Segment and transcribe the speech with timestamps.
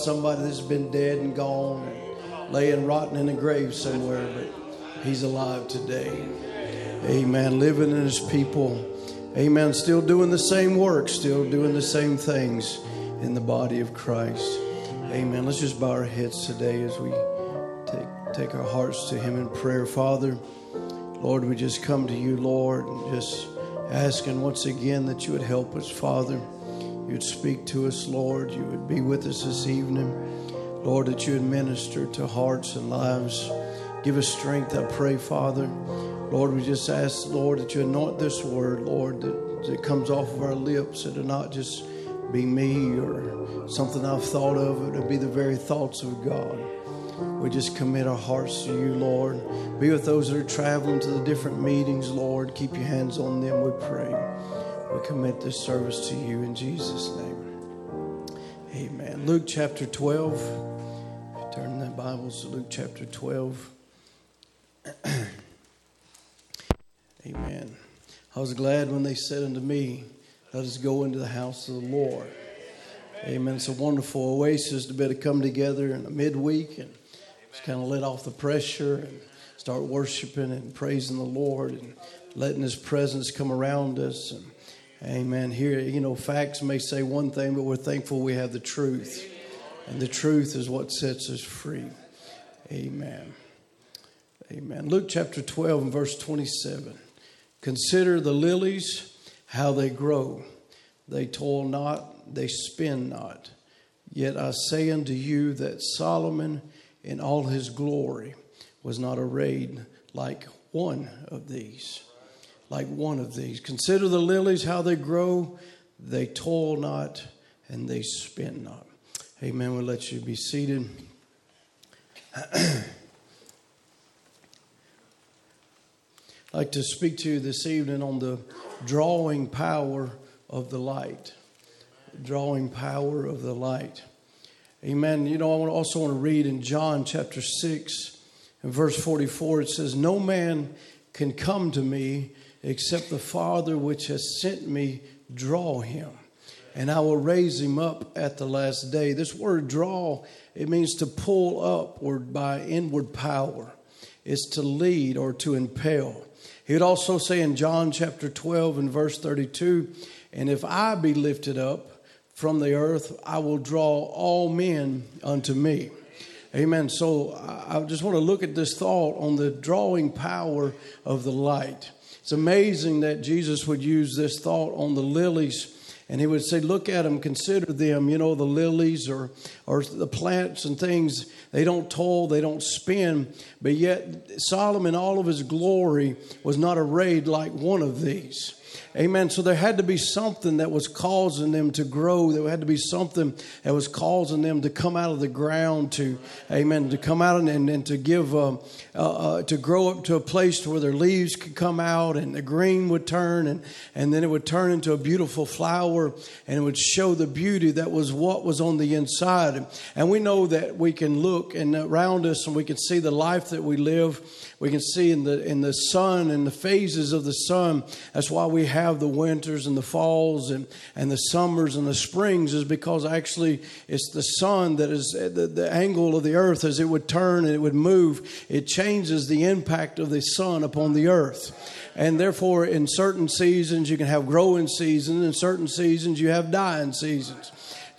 [0.00, 5.22] somebody that's been dead and gone and laying rotten in a grave somewhere, but He's
[5.22, 6.28] alive today.
[7.06, 7.58] Amen.
[7.58, 8.86] Living in His people.
[9.36, 9.72] Amen.
[9.72, 12.80] Still doing the same work, still doing the same things
[13.22, 14.58] in the body of Christ.
[15.12, 15.44] Amen.
[15.44, 17.10] Let's just bow our heads today as we
[17.86, 19.86] take, take our hearts to Him in prayer.
[19.86, 20.38] Father,
[21.20, 23.46] Lord, we just come to you, Lord, and just
[23.90, 26.40] asking once again that you would help us, Father.
[27.10, 28.52] You would speak to us, Lord.
[28.52, 30.14] You would be with us this evening.
[30.84, 33.50] Lord, that you would minister to hearts and lives.
[34.04, 35.66] Give us strength, I pray, Father.
[35.66, 40.32] Lord, we just ask, Lord, that you anoint this word, Lord, that, that comes off
[40.34, 41.82] of our lips, that it not just
[42.30, 46.60] be me or something I've thought of, it would be the very thoughts of God.
[47.40, 49.40] We just commit our hearts to you, Lord.
[49.80, 52.54] Be with those that are traveling to the different meetings, Lord.
[52.54, 54.14] Keep your hands on them, we pray.
[54.92, 58.26] We commit this service to you in Jesus' name.
[58.74, 59.24] Amen.
[59.24, 61.52] Luke chapter 12.
[61.54, 63.70] Turn the Bibles to Luke chapter 12.
[67.24, 67.76] Amen.
[68.34, 70.06] I was glad when they said unto me,
[70.52, 72.26] Let us go into the house of the Lord.
[73.22, 73.54] Amen.
[73.54, 76.92] It's a wonderful oasis to be able to come together in a midweek and
[77.52, 79.20] just kind of let off the pressure and
[79.56, 81.94] start worshiping and praising the Lord and
[82.34, 84.32] letting His presence come around us.
[84.32, 84.44] And,
[85.04, 85.50] amen.
[85.50, 89.26] Here, you know, facts may say one thing, but we're thankful we have the truth.
[89.86, 91.86] And the truth is what sets us free.
[92.70, 93.34] Amen.
[94.52, 94.88] Amen.
[94.88, 96.98] Luke chapter 12 and verse 27.
[97.60, 99.16] Consider the lilies,
[99.46, 100.44] how they grow.
[101.08, 103.50] They toil not, they spin not.
[104.12, 106.62] Yet I say unto you that Solomon
[107.02, 108.34] in all his glory
[108.82, 112.02] was not arrayed like one of these.
[112.70, 113.60] Like one of these.
[113.60, 115.58] Consider the lilies, how they grow.
[115.98, 117.26] They toil not
[117.68, 118.86] and they spin not.
[119.42, 119.74] Amen.
[119.74, 120.88] We'll let you be seated.
[122.34, 122.84] I'd
[126.52, 128.38] like to speak to you this evening on the
[128.86, 130.12] drawing power
[130.48, 131.34] of the light.
[132.22, 134.02] Drawing power of the light.
[134.84, 135.26] Amen.
[135.26, 138.16] You know, I also want to read in John chapter 6
[138.62, 139.62] and verse 44.
[139.62, 140.74] It says, No man
[141.12, 142.32] can come to me
[142.62, 146.10] except the Father which has sent me draw him,
[146.74, 149.12] and I will raise him up at the last day.
[149.12, 153.72] This word draw, it means to pull upward by inward power,
[154.24, 156.24] it's to lead or to impel.
[156.66, 159.92] He would also say in John chapter 12 and verse 32
[160.32, 162.04] And if I be lifted up
[162.34, 165.90] from the earth, I will draw all men unto me.
[166.54, 166.88] Amen.
[166.88, 167.34] So
[167.68, 170.72] I just want to look at this thought on the drawing power
[171.04, 171.90] of the light.
[172.20, 175.76] It's amazing that Jesus would use this thought on the lilies
[176.10, 179.30] and he would say, Look at them, consider them, you know, the lilies or,
[179.64, 181.26] or the plants and things.
[181.52, 183.32] They don't toil, they don't spin.
[183.62, 188.59] But yet, Solomon, all of his glory, was not arrayed like one of these.
[188.96, 189.30] Amen.
[189.30, 192.32] So there had to be something that was causing them to grow.
[192.32, 195.92] There had to be something that was causing them to come out of the ground
[195.92, 196.18] to,
[196.50, 198.56] amen, to come out and, and to give, uh, uh,
[198.96, 202.42] uh, to grow up to a place where their leaves could come out and the
[202.42, 203.62] green would turn and,
[203.94, 206.12] and then it would turn into a beautiful flower
[206.48, 209.66] and it would show the beauty that was what was on the inside.
[209.94, 213.12] And we know that we can look and around us and we can see the
[213.12, 214.20] life that we live.
[214.60, 217.82] We can see in the, in the sun and the phases of the sun.
[218.12, 221.94] That's why we have the winters and the falls and, and the summers and the
[221.94, 226.34] springs is because actually it's the sun that is eh, the, the angle of the
[226.34, 230.20] earth as it would turn and it would move, it changes the impact of the
[230.20, 231.90] sun upon the earth.
[231.96, 236.50] And therefore, in certain seasons, you can have growing seasons, in certain seasons, you have
[236.50, 237.50] dying seasons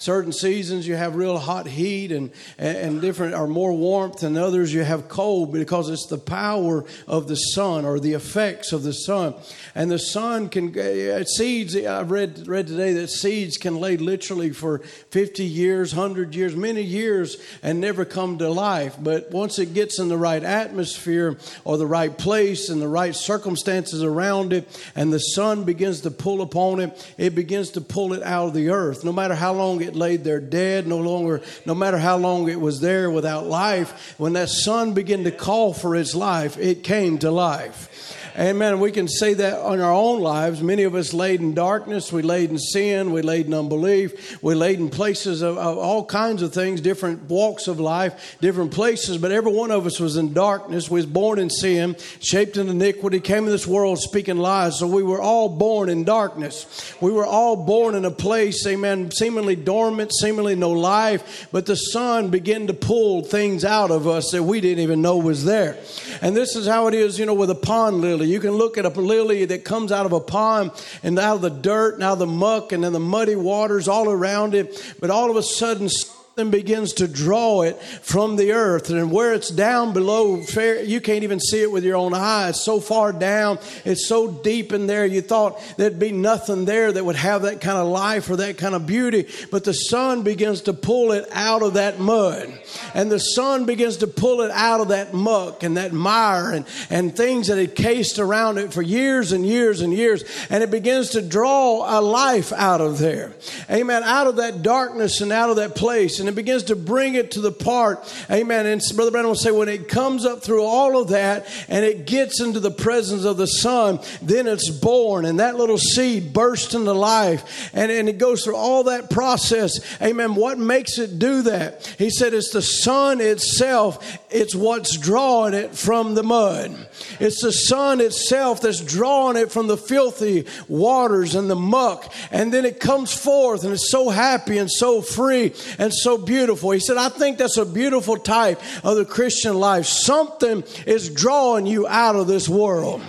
[0.01, 4.73] certain seasons you have real hot heat and, and different or more warmth and others.
[4.73, 8.93] You have cold because it's the power of the sun or the effects of the
[8.93, 9.35] sun.
[9.75, 14.49] And the sun can uh, seeds i've read read today that seeds can lay literally
[14.49, 18.97] for 50 years 100 years many years and never come to life.
[18.99, 23.15] But once it gets in the right atmosphere or the right place and the right
[23.15, 28.13] circumstances around it and the sun begins to pull upon it it begins to pull
[28.13, 29.05] it out of the earth.
[29.05, 32.49] No matter how long it it laid there dead, no longer, no matter how long
[32.49, 36.83] it was there without life, when that sun began to call for its life, it
[36.83, 38.10] came to life.
[38.39, 38.79] Amen.
[38.79, 40.61] We can see that on our own lives.
[40.61, 44.55] Many of us laid in darkness, we laid in sin, we laid in unbelief, we
[44.55, 49.17] laid in places of, of, all kinds of things, different walks of life, different places,
[49.17, 50.89] but every one of us was in darkness.
[50.89, 54.79] We was born in sin, shaped in iniquity, came in this world speaking lies.
[54.79, 56.95] So we were all born in darkness.
[57.01, 61.75] We were all born in a place, amen, seemingly dormant, seemingly no life, but the
[61.75, 65.77] sun began to pull things out of us that we didn't even know was there.
[66.21, 68.20] And this is how it is, you know, with a pond lily.
[68.27, 70.71] You can look at a lily that comes out of a pond
[71.03, 73.87] and out of the dirt and out of the muck and then the muddy waters
[73.87, 74.95] all around it.
[74.99, 75.89] But all of a sudden,
[76.35, 78.89] something begins to draw it from the earth.
[78.89, 82.63] And where it's down below, you can't even see it with your own eyes.
[82.63, 87.03] So far down, it's so deep in there, you thought there'd be nothing there that
[87.03, 89.27] would have that kind of life or that kind of beauty.
[89.51, 92.57] But the sun begins to pull it out of that mud.
[92.93, 96.65] And the sun begins to pull it out of that muck and that mire and,
[96.89, 100.23] and things that had cased around it for years and years and years.
[100.49, 103.33] And it begins to draw a life out of there.
[103.69, 104.03] Amen.
[104.03, 107.31] Out of that darkness and out of that place and it begins to bring it
[107.31, 108.11] to the part.
[108.29, 108.65] Amen.
[108.65, 112.05] And Brother Branham will say, when it comes up through all of that and it
[112.05, 116.73] gets into the presence of the Son, then it's born and that little seed bursts
[116.73, 119.79] into life and, and it goes through all that process.
[120.01, 120.35] Amen.
[120.35, 121.85] What makes it do that?
[121.97, 126.87] He said, it's the Son itself, it's what's drawing it from the mud.
[127.19, 132.11] It's the sun itself that's drawing it from the filthy waters and the muck.
[132.31, 136.71] And then it comes forth and it's so happy and so free and so beautiful.
[136.71, 139.85] He said, I think that's a beautiful type of the Christian life.
[139.85, 143.01] Something is drawing you out of this world.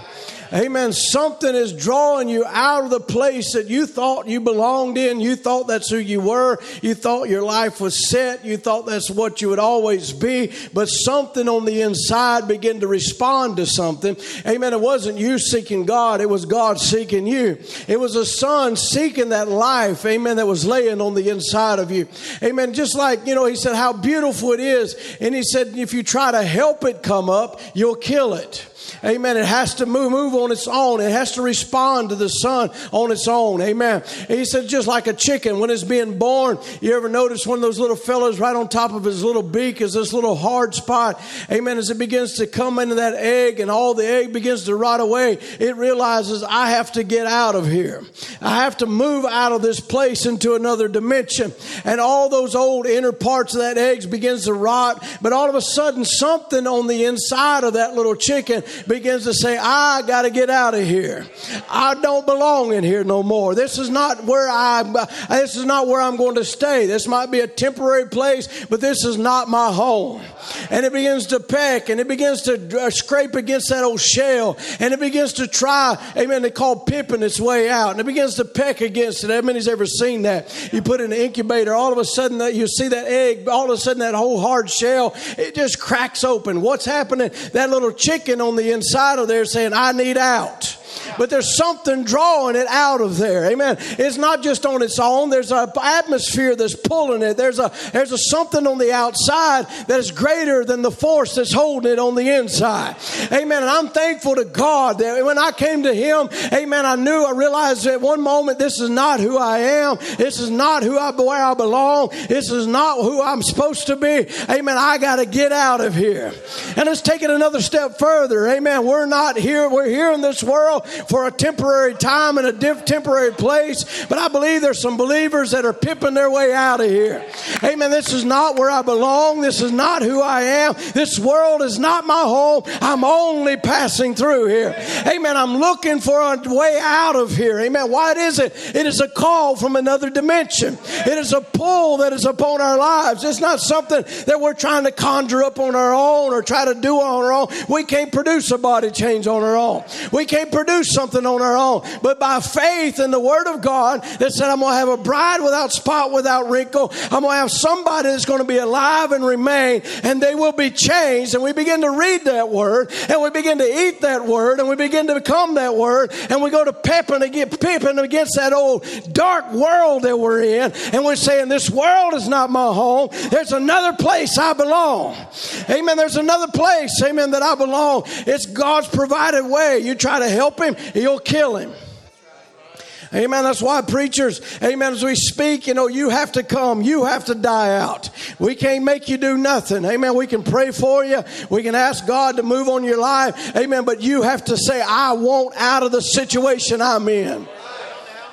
[0.52, 0.93] Amen.
[0.93, 5.20] Something is drawing you out of the place that you thought you belonged in.
[5.20, 6.58] You thought that's who you were.
[6.82, 8.44] You thought your life was set.
[8.44, 10.52] You thought that's what you would always be.
[10.75, 14.16] But something on the inside began to respond to something.
[14.46, 14.75] Amen.
[14.75, 16.20] It wasn't you seeking God.
[16.20, 17.58] It was God seeking you.
[17.88, 20.04] It was a son seeking that life.
[20.04, 20.37] Amen.
[20.37, 22.08] That was laying on the inside of you.
[22.43, 22.75] Amen.
[22.75, 25.16] Just like, you know, he said how beautiful it is.
[25.19, 28.69] And he said, if you try to help it come up, you'll kill it.
[29.05, 29.37] Amen.
[29.37, 31.00] It has to move, move on its own.
[31.00, 33.61] It has to respond to the sun on its own.
[33.61, 34.02] Amen.
[34.29, 37.62] He said, just like a chicken when it's being born, you ever notice one of
[37.62, 41.20] those little fellows right on top of his little beak is this little hard spot.
[41.50, 41.79] Amen.
[41.79, 45.00] As it begins to come into that egg and all the egg begins to rot
[45.00, 48.02] away, it realizes I have to get out of here.
[48.40, 51.52] I have to move out of this place into another dimension.
[51.85, 55.06] And all those old inner parts of that egg begins to rot.
[55.20, 59.35] But all of a sudden, something on the inside of that little chicken begins to
[59.35, 61.27] say, I got to get out of here.
[61.69, 63.55] I don't belong in here no more.
[63.55, 64.83] This is not where I,
[65.29, 66.87] this is not where I'm going to stay.
[66.87, 70.23] This might be a temporary place, but this is not my home.
[70.71, 74.57] And it begins to peck and it begins to uh, scrape against that old shell
[74.81, 78.35] and it begins to try, amen, they call pipping its way out and it begins
[78.37, 79.31] to peck against it.
[79.31, 80.73] How many's ever seen that?
[80.73, 83.65] You put in an incubator, all of a sudden that you see that egg, all
[83.65, 86.61] of a sudden that whole hard shell, it just cracks open.
[86.61, 87.31] What's happening?
[87.53, 90.76] That little chicken on the inside of there saying, I need out
[91.19, 93.50] but there's something drawing it out of there.
[93.50, 93.77] Amen.
[93.81, 95.31] It's not just on its own.
[95.31, 97.37] There's an atmosphere that's pulling it.
[97.37, 101.52] There's a there's a something on the outside that is greater than the force that's
[101.52, 102.97] holding it on the inside.
[103.33, 103.62] Amen.
[103.62, 106.87] And I'm thankful to God that when I came to Him, Amen.
[106.87, 109.97] I knew I realized at one moment this is not who I am.
[110.16, 112.11] This is not who I where I belong.
[112.28, 114.26] This is not who I'm supposed to be.
[114.50, 114.76] Amen.
[114.78, 116.33] I got to get out of here.
[116.76, 118.47] And let's take it another step further.
[118.49, 118.85] Amen.
[118.87, 119.69] We're not here.
[119.69, 124.07] We're here in this world for a temporary time and a diff- temporary place.
[124.07, 127.25] But I believe there's some believers that are pipping their way out of here.
[127.62, 127.91] Amen.
[127.91, 129.41] This is not where I belong.
[129.41, 130.75] This is not who I am.
[130.95, 132.62] This world is not my home.
[132.81, 134.75] I'm only passing through here.
[135.07, 135.37] Amen.
[135.37, 137.61] I'm looking for a way out of here.
[137.61, 137.91] Amen.
[137.91, 138.53] What is it?
[138.75, 140.79] It is a call from another dimension.
[140.85, 143.25] It is a pull that is upon our lives.
[143.25, 146.75] It's not something that we're trying to conjure up on our own or try to
[146.75, 147.47] do on our own.
[147.69, 149.85] We can't produce a body change on our own.
[150.12, 154.02] We can't produce something on our own, but by faith in the Word of God
[154.19, 156.93] that said, I'm going to have a bride without spot, without wrinkle.
[157.11, 160.52] I'm going to have somebody that's going to be alive and remain, and they will
[160.52, 161.35] be changed.
[161.35, 164.69] And we begin to read that Word, and we begin to eat that Word, and
[164.69, 168.52] we begin to become that Word, and we go to pepping against, pepping against that
[168.52, 173.09] old dark world that we're in, and we're saying, This world is not my home.
[173.31, 175.17] There's another place I belong.
[175.69, 175.97] Amen.
[175.97, 178.05] There's another place, amen, that I belong.
[178.07, 179.79] It's God's provided way.
[179.79, 181.73] You try to help Him, you'll kill him.
[183.14, 183.45] Amen.
[183.45, 186.81] That's why preachers, amen, as we speak, you know, you have to come.
[186.81, 188.09] You have to die out.
[188.38, 189.85] We can't make you do nothing.
[189.85, 190.14] Amen.
[190.14, 191.23] We can pray for you.
[191.50, 193.54] We can ask God to move on your life.
[193.54, 193.85] Amen.
[193.85, 197.47] But you have to say, I want out of the situation I'm in.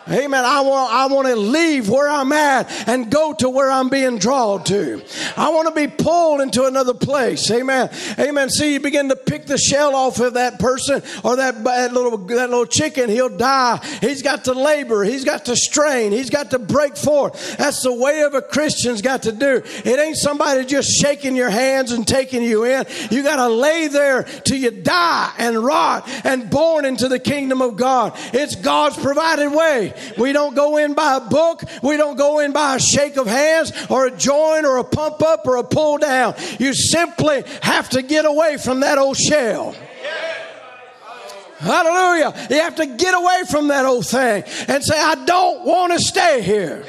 [0.10, 0.44] Amen.
[0.44, 4.18] I want, I want to leave where I'm at and go to where I'm being
[4.18, 5.04] drawn to.
[5.38, 7.50] I want to be pulled into another place.
[7.52, 7.90] Amen.
[8.18, 8.50] Amen.
[8.50, 12.18] See, you begin to pick the shell off of that person or that, that little,
[12.18, 13.10] that little chicken.
[13.10, 13.78] He'll die.
[14.02, 15.04] He's got to labor.
[15.04, 16.12] He's got to strain.
[16.12, 17.58] He's got to break forth.
[17.58, 19.62] That's the way of a Christian's got to do.
[19.66, 22.86] It ain't somebody just shaking your hands and taking you in.
[23.12, 27.62] You got to lay there till you die and rot and born into the kingdom
[27.62, 28.14] of God.
[28.34, 29.94] It's God's provided way.
[30.18, 31.64] We don't go in by a book.
[31.82, 35.22] We don't go in by a shake of hands or a join or a pump
[35.22, 36.36] up or a pull down.
[36.60, 39.76] You simply have to get away from that old shell.
[41.60, 42.34] Hallelujah.
[42.50, 46.00] You have to get away from that old thing and say, I don't want to
[46.00, 46.86] stay here.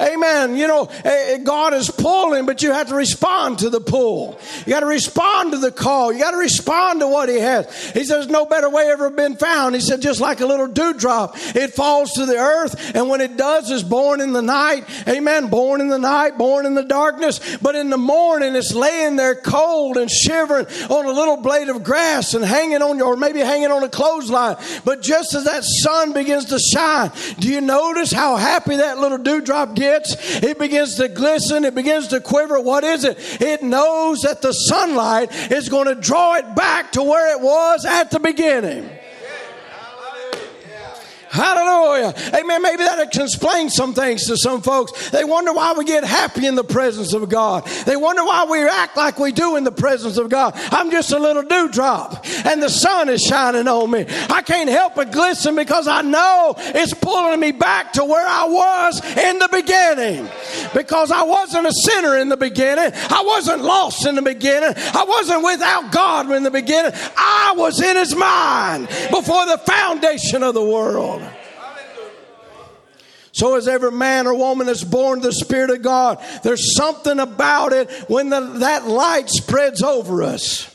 [0.00, 0.56] Amen.
[0.56, 4.40] You know, eh, eh, God is pulling, but you have to respond to the pull.
[4.66, 6.12] You got to respond to the call.
[6.12, 7.92] You got to respond to what He has.
[7.92, 9.76] He says, no better way ever been found.
[9.76, 13.36] He said, just like a little dewdrop, it falls to the earth, and when it
[13.36, 14.84] does, is born in the night.
[15.06, 15.46] Amen.
[15.46, 19.36] Born in the night, born in the darkness, but in the morning, it's laying there
[19.36, 23.38] cold and shivering on a little blade of grass and hanging on, your, or maybe
[23.38, 24.56] hanging on a clothesline.
[24.84, 29.18] But just as that sun begins to shine, do you notice how happy that little
[29.18, 29.83] dewdrop gets?
[29.84, 32.60] It begins to glisten, it begins to quiver.
[32.60, 33.18] What is it?
[33.40, 37.84] It knows that the sunlight is going to draw it back to where it was
[37.84, 38.90] at the beginning.
[41.34, 42.14] Hallelujah.
[42.32, 42.62] Amen.
[42.62, 45.10] Maybe that can explain some things to some folks.
[45.10, 47.66] They wonder why we get happy in the presence of God.
[47.86, 50.52] They wonder why we act like we do in the presence of God.
[50.70, 54.06] I'm just a little dewdrop and the sun is shining on me.
[54.30, 58.44] I can't help but glisten because I know it's pulling me back to where I
[58.44, 60.30] was in the beginning.
[60.72, 62.92] Because I wasn't a sinner in the beginning.
[63.10, 64.72] I wasn't lost in the beginning.
[64.76, 66.92] I wasn't without God in the beginning.
[67.16, 71.23] I was in his mind before the foundation of the world.
[73.34, 76.24] So is every man or woman that's born the Spirit of God.
[76.44, 80.70] There's something about it when the, that light spreads over us.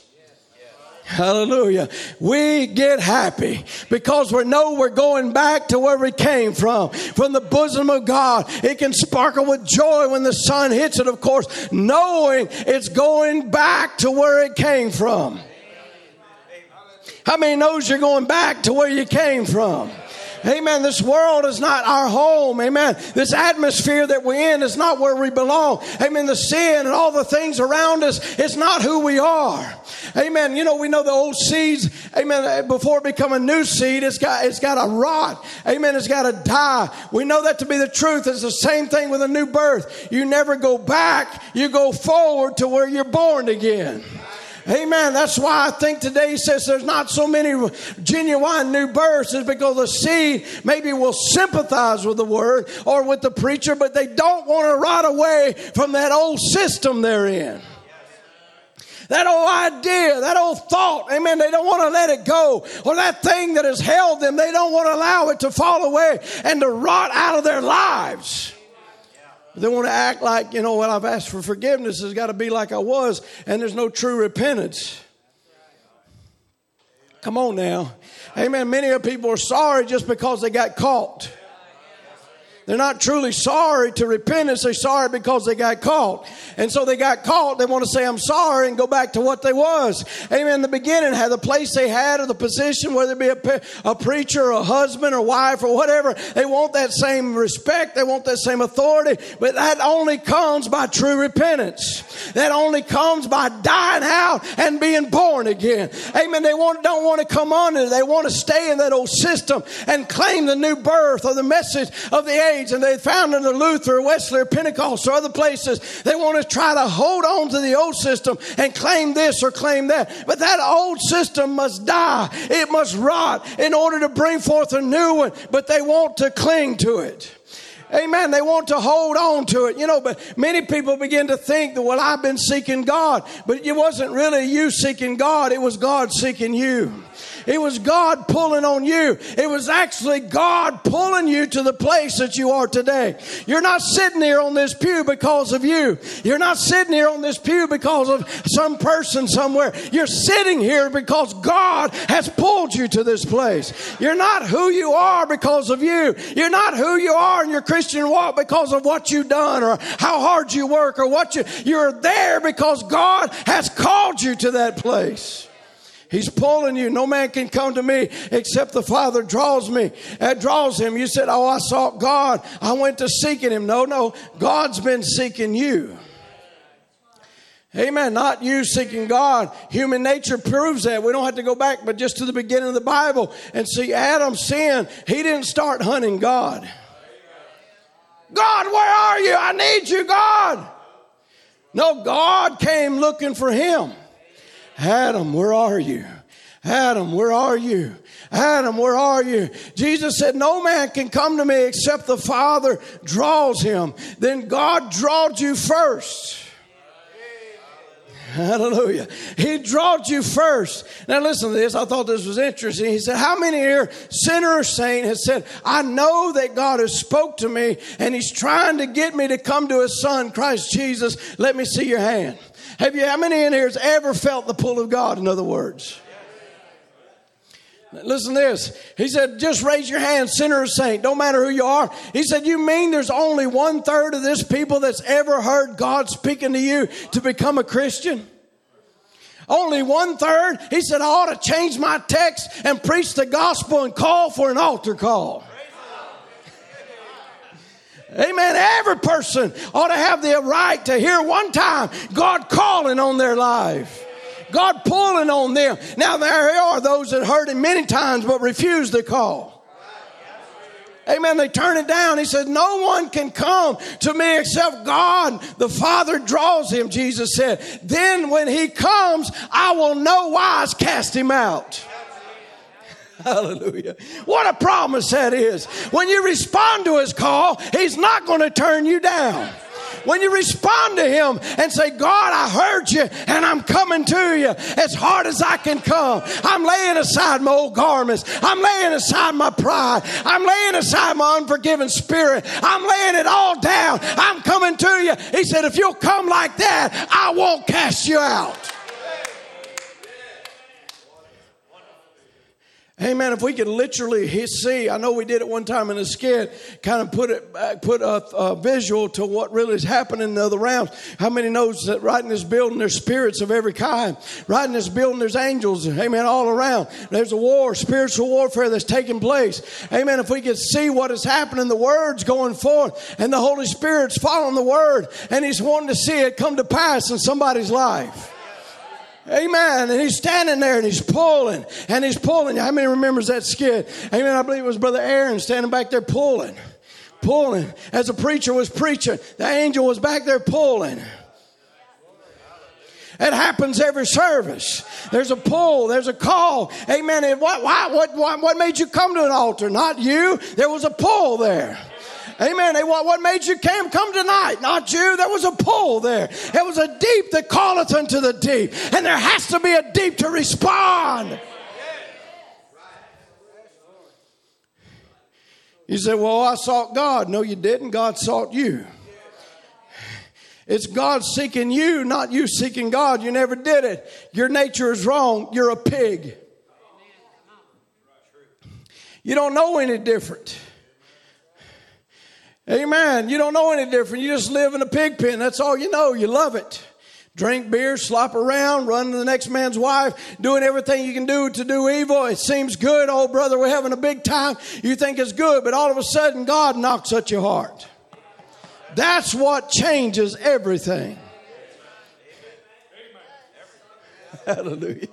[1.05, 1.87] Hallelujah.
[2.19, 7.31] We get happy because we know we're going back to where we came from, from
[7.31, 8.45] the bosom of God.
[8.61, 13.51] It can sparkle with joy when the sun hits it, of course, knowing it's going
[13.51, 15.39] back to where it came from.
[17.25, 19.89] How many knows you're going back to where you came from?
[20.45, 20.81] Amen.
[20.81, 22.61] This world is not our home.
[22.61, 22.95] Amen.
[23.13, 25.83] This atmosphere that we're in is not where we belong.
[26.01, 26.25] Amen.
[26.25, 29.81] The sin and all the things around us is not who we are.
[30.15, 30.55] Amen.
[30.55, 34.03] You know, we know the old seeds, amen, uh, before it become a new seed,
[34.03, 35.45] it's got, it's got to rot.
[35.67, 35.95] Amen.
[35.95, 36.89] It's got to die.
[37.11, 38.27] We know that to be the truth.
[38.27, 40.07] It's the same thing with a new birth.
[40.11, 41.43] You never go back.
[41.53, 44.03] You go forward to where you're born again.
[44.69, 45.13] Amen.
[45.13, 47.69] That's why I think today says there's not so many
[48.03, 53.21] genuine new births is because the seed maybe will sympathize with the word or with
[53.21, 57.61] the preacher, but they don't want to rot away from that old system they're in
[59.09, 62.63] that old idea, that old thought, amen, they don't want to let it go.
[62.85, 65.85] Or that thing that has held them, they don't want to allow it to fall
[65.85, 68.53] away and to rot out of their lives.
[69.55, 72.01] They want to act like, you know, well, I've asked for forgiveness.
[72.01, 75.01] It's got to be like I was, and there's no true repentance.
[77.21, 77.93] Come on now.
[78.37, 78.69] Amen.
[78.69, 81.29] Many of people are sorry just because they got caught.
[82.69, 84.61] They're not truly sorry to repentance.
[84.61, 86.27] They're sorry because they got caught.
[86.55, 87.57] And so they got caught.
[87.57, 90.05] They want to say, I'm sorry and go back to what they was.
[90.31, 90.53] Amen.
[90.53, 93.61] In the beginning, had the place they had or the position, whether it be a,
[93.85, 96.13] a preacher or a husband or wife or whatever.
[96.35, 97.95] They want that same respect.
[97.95, 99.19] They want that same authority.
[99.39, 102.03] But that only comes by true repentance.
[102.33, 105.89] That only comes by dying out and being born again.
[106.15, 106.43] Amen.
[106.43, 107.89] They want, don't want to come under.
[107.89, 111.41] They want to stay in that old system and claim the new birth or the
[111.41, 115.29] message of the age and they found in the Luther, Wesley, or Pentecost, or other
[115.29, 119.41] places, they want to try to hold on to the old system and claim this
[119.43, 120.25] or claim that.
[120.27, 122.29] But that old system must die.
[122.31, 125.31] It must rot in order to bring forth a new one.
[125.51, 127.35] But they want to cling to it.
[127.93, 128.29] Amen.
[128.29, 131.73] They want to hold on to it, you know, but many people begin to think
[131.73, 135.51] that, well, I've been seeking God, but it wasn't really you seeking God.
[135.51, 137.03] It was God seeking you.
[137.47, 139.17] It was God pulling on you.
[139.37, 143.17] It was actually God pulling you to the place that you are today.
[143.45, 145.97] You're not sitting here on this pew because of you.
[146.23, 149.73] You're not sitting here on this pew because of some person somewhere.
[149.91, 153.73] You're sitting here because God has pulled you to this place.
[153.99, 156.15] You're not who you are because of you.
[156.35, 159.77] You're not who you are in your Christian walk because of what you've done or
[159.97, 164.51] how hard you work or what you, you're there because God has called you to
[164.51, 165.48] that place.
[166.09, 166.89] He's pulling you.
[166.89, 170.97] No man can come to me except the Father draws me, uh, draws him.
[170.97, 172.43] You said, Oh, I sought God.
[172.61, 173.67] I went to seeking him.
[173.67, 174.13] No, no.
[174.39, 175.97] God's been seeking you.
[177.75, 178.15] Amen.
[178.15, 179.51] Not you seeking God.
[179.69, 181.03] Human nature proves that.
[181.03, 183.67] We don't have to go back, but just to the beginning of the Bible and
[183.67, 184.87] see Adam sin.
[185.05, 186.67] He didn't start hunting God.
[188.33, 189.35] God, where are you?
[189.35, 190.67] I need you, God.
[191.75, 193.91] No, God came looking for him.
[194.79, 196.05] Adam, where are you?
[196.63, 197.95] Adam, where are you?
[198.31, 199.49] Adam, where are you?
[199.75, 203.93] Jesus said, No man can come to me except the Father draws him.
[204.19, 206.45] Then God drawed you first.
[208.31, 209.07] Hallelujah.
[209.37, 210.85] He drawed you first.
[211.07, 211.73] Now listen to this.
[211.73, 212.85] I thought this was interesting.
[212.85, 216.97] He said, How many here, sinner or saint, has said, I know that God has
[216.97, 220.71] spoke to me and he's trying to get me to come to his son, Christ
[220.71, 221.39] Jesus.
[221.39, 222.37] Let me see your hand.
[222.79, 225.43] Have you, how many in here has ever felt the pull of God, in other
[225.43, 225.99] words?
[227.91, 228.77] Listen to this.
[228.95, 231.91] He said, just raise your hand, sinner or saint, don't matter who you are.
[232.13, 236.07] He said, You mean there's only one third of this people that's ever heard God
[236.07, 238.27] speaking to you to become a Christian?
[239.49, 240.59] Only one third?
[240.69, 244.51] He said, I ought to change my text and preach the gospel and call for
[244.51, 245.43] an altar call.
[248.13, 248.55] Amen.
[248.55, 253.35] Every person ought to have the right to hear one time God calling on their
[253.35, 254.05] life.
[254.51, 255.77] God pulling on them.
[255.97, 259.59] Now, there are those that heard him many times but refused the call.
[261.07, 261.37] Amen.
[261.37, 262.19] They turn it down.
[262.19, 265.41] He said, No one can come to me except God.
[265.57, 267.61] The Father draws him, Jesus said.
[267.83, 271.83] Then when he comes, I will no wise cast him out.
[273.23, 273.95] Hallelujah.
[274.25, 275.65] What a promise that is.
[275.91, 279.49] When you respond to his call, he's not going to turn you down.
[280.05, 284.37] When you respond to Him and say, God, I heard you and I'm coming to
[284.37, 286.21] you as hard as I can come.
[286.43, 288.23] I'm laying aside my old garments.
[288.41, 290.01] I'm laying aside my pride.
[290.25, 292.45] I'm laying aside my unforgiving spirit.
[292.63, 293.99] I'm laying it all down.
[294.01, 295.15] I'm coming to you.
[295.31, 298.71] He said, if you'll come like that, I won't cast you out.
[303.01, 303.31] Amen.
[303.31, 306.51] If we could literally see, I know we did it one time in a skit,
[306.83, 310.45] kind of put it, put a, a, visual to what really is happening in the
[310.45, 310.89] other realms.
[311.17, 314.17] How many knows that right in this building there's spirits of every kind?
[314.49, 315.87] Right in this building there's angels.
[315.87, 316.25] Amen.
[316.25, 316.89] All around.
[317.09, 319.61] There's a war, spiritual warfare that's taking place.
[319.93, 320.19] Amen.
[320.19, 324.17] If we could see what is happening, the words going forth, and the Holy Spirit's
[324.17, 328.35] following the word, and He's wanting to see it come to pass in somebody's life.
[329.29, 329.89] Amen.
[329.89, 332.57] And he's standing there and he's pulling and he's pulling.
[332.57, 333.87] How many remembers that skit?
[334.13, 334.35] Amen.
[334.35, 336.55] I believe it was Brother Aaron standing back there pulling,
[337.21, 337.71] pulling.
[337.91, 340.99] As a preacher was preaching, the angel was back there pulling.
[343.19, 344.83] It happens every service.
[345.11, 346.71] There's a pull, there's a call.
[346.89, 347.25] Amen.
[347.25, 349.69] And what, why, what, what, what made you come to an altar?
[349.69, 350.37] Not you.
[350.55, 351.77] There was a pull there.
[352.41, 352.75] Amen.
[352.75, 354.61] Hey, what, what made you come, come tonight?
[354.61, 355.17] Not you.
[355.17, 356.29] There was a pull there.
[356.31, 358.73] It was a deep that calleth unto the deep.
[358.93, 361.39] And there has to be a deep to respond.
[365.87, 367.27] You say, Well, I sought God.
[367.27, 367.89] No, you didn't.
[367.89, 368.85] God sought you.
[370.65, 373.23] It's God seeking you, not you seeking God.
[373.23, 374.07] You never did it.
[374.33, 375.49] Your nature is wrong.
[375.51, 376.35] You're a pig.
[379.23, 380.57] You don't know any different.
[382.69, 383.29] Amen.
[383.29, 384.23] You don't know any different.
[384.23, 385.39] You just live in a pig pen.
[385.39, 386.13] That's all you know.
[386.13, 386.83] You love it.
[387.35, 391.49] Drink beer, slop around, run to the next man's wife, doing everything you can do
[391.49, 392.25] to do evil.
[392.25, 393.07] It seems good.
[393.09, 394.57] Oh, brother, we're having a big time.
[394.83, 397.87] You think it's good, but all of a sudden, God knocks at your heart.
[398.95, 401.17] That's what changes everything.
[404.45, 405.07] Hallelujah.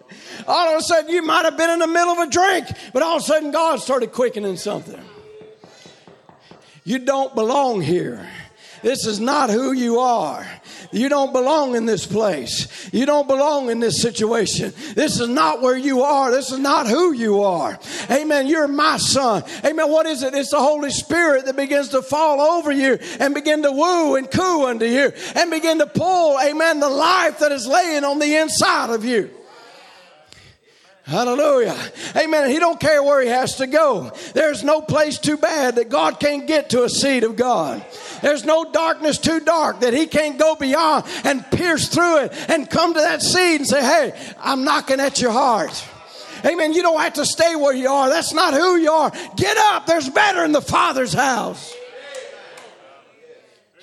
[0.49, 3.03] All of a sudden, you might have been in the middle of a drink, but
[3.03, 5.01] all of a sudden, God started quickening something.
[6.87, 8.25] You don't belong here.
[8.81, 10.46] This is not who you are.
[10.92, 12.88] You don't belong in this place.
[12.92, 14.72] You don't belong in this situation.
[14.94, 16.31] This is not where you are.
[16.31, 17.77] This is not who you are.
[18.09, 18.46] Amen.
[18.46, 19.42] You're my son.
[19.64, 19.90] Amen.
[19.90, 20.33] What is it?
[20.35, 24.31] It's the Holy Spirit that begins to fall over you and begin to woo and
[24.31, 28.37] coo unto you and begin to pull, amen, the life that is laying on the
[28.37, 29.29] inside of you.
[31.07, 31.79] Hallelujah.
[32.16, 32.51] Amen.
[32.51, 34.11] He don't care where he has to go.
[34.35, 37.85] There's no place too bad that God can't get to a seed of God.
[38.23, 42.69] There's no darkness too dark that he can't go beyond and pierce through it and
[42.69, 45.87] come to that seed and say, Hey, I'm knocking at your heart.
[46.45, 46.73] Amen.
[46.73, 48.09] You don't have to stay where you are.
[48.09, 49.12] That's not who you are.
[49.37, 49.87] Get up.
[49.87, 51.73] There's better in the Father's house.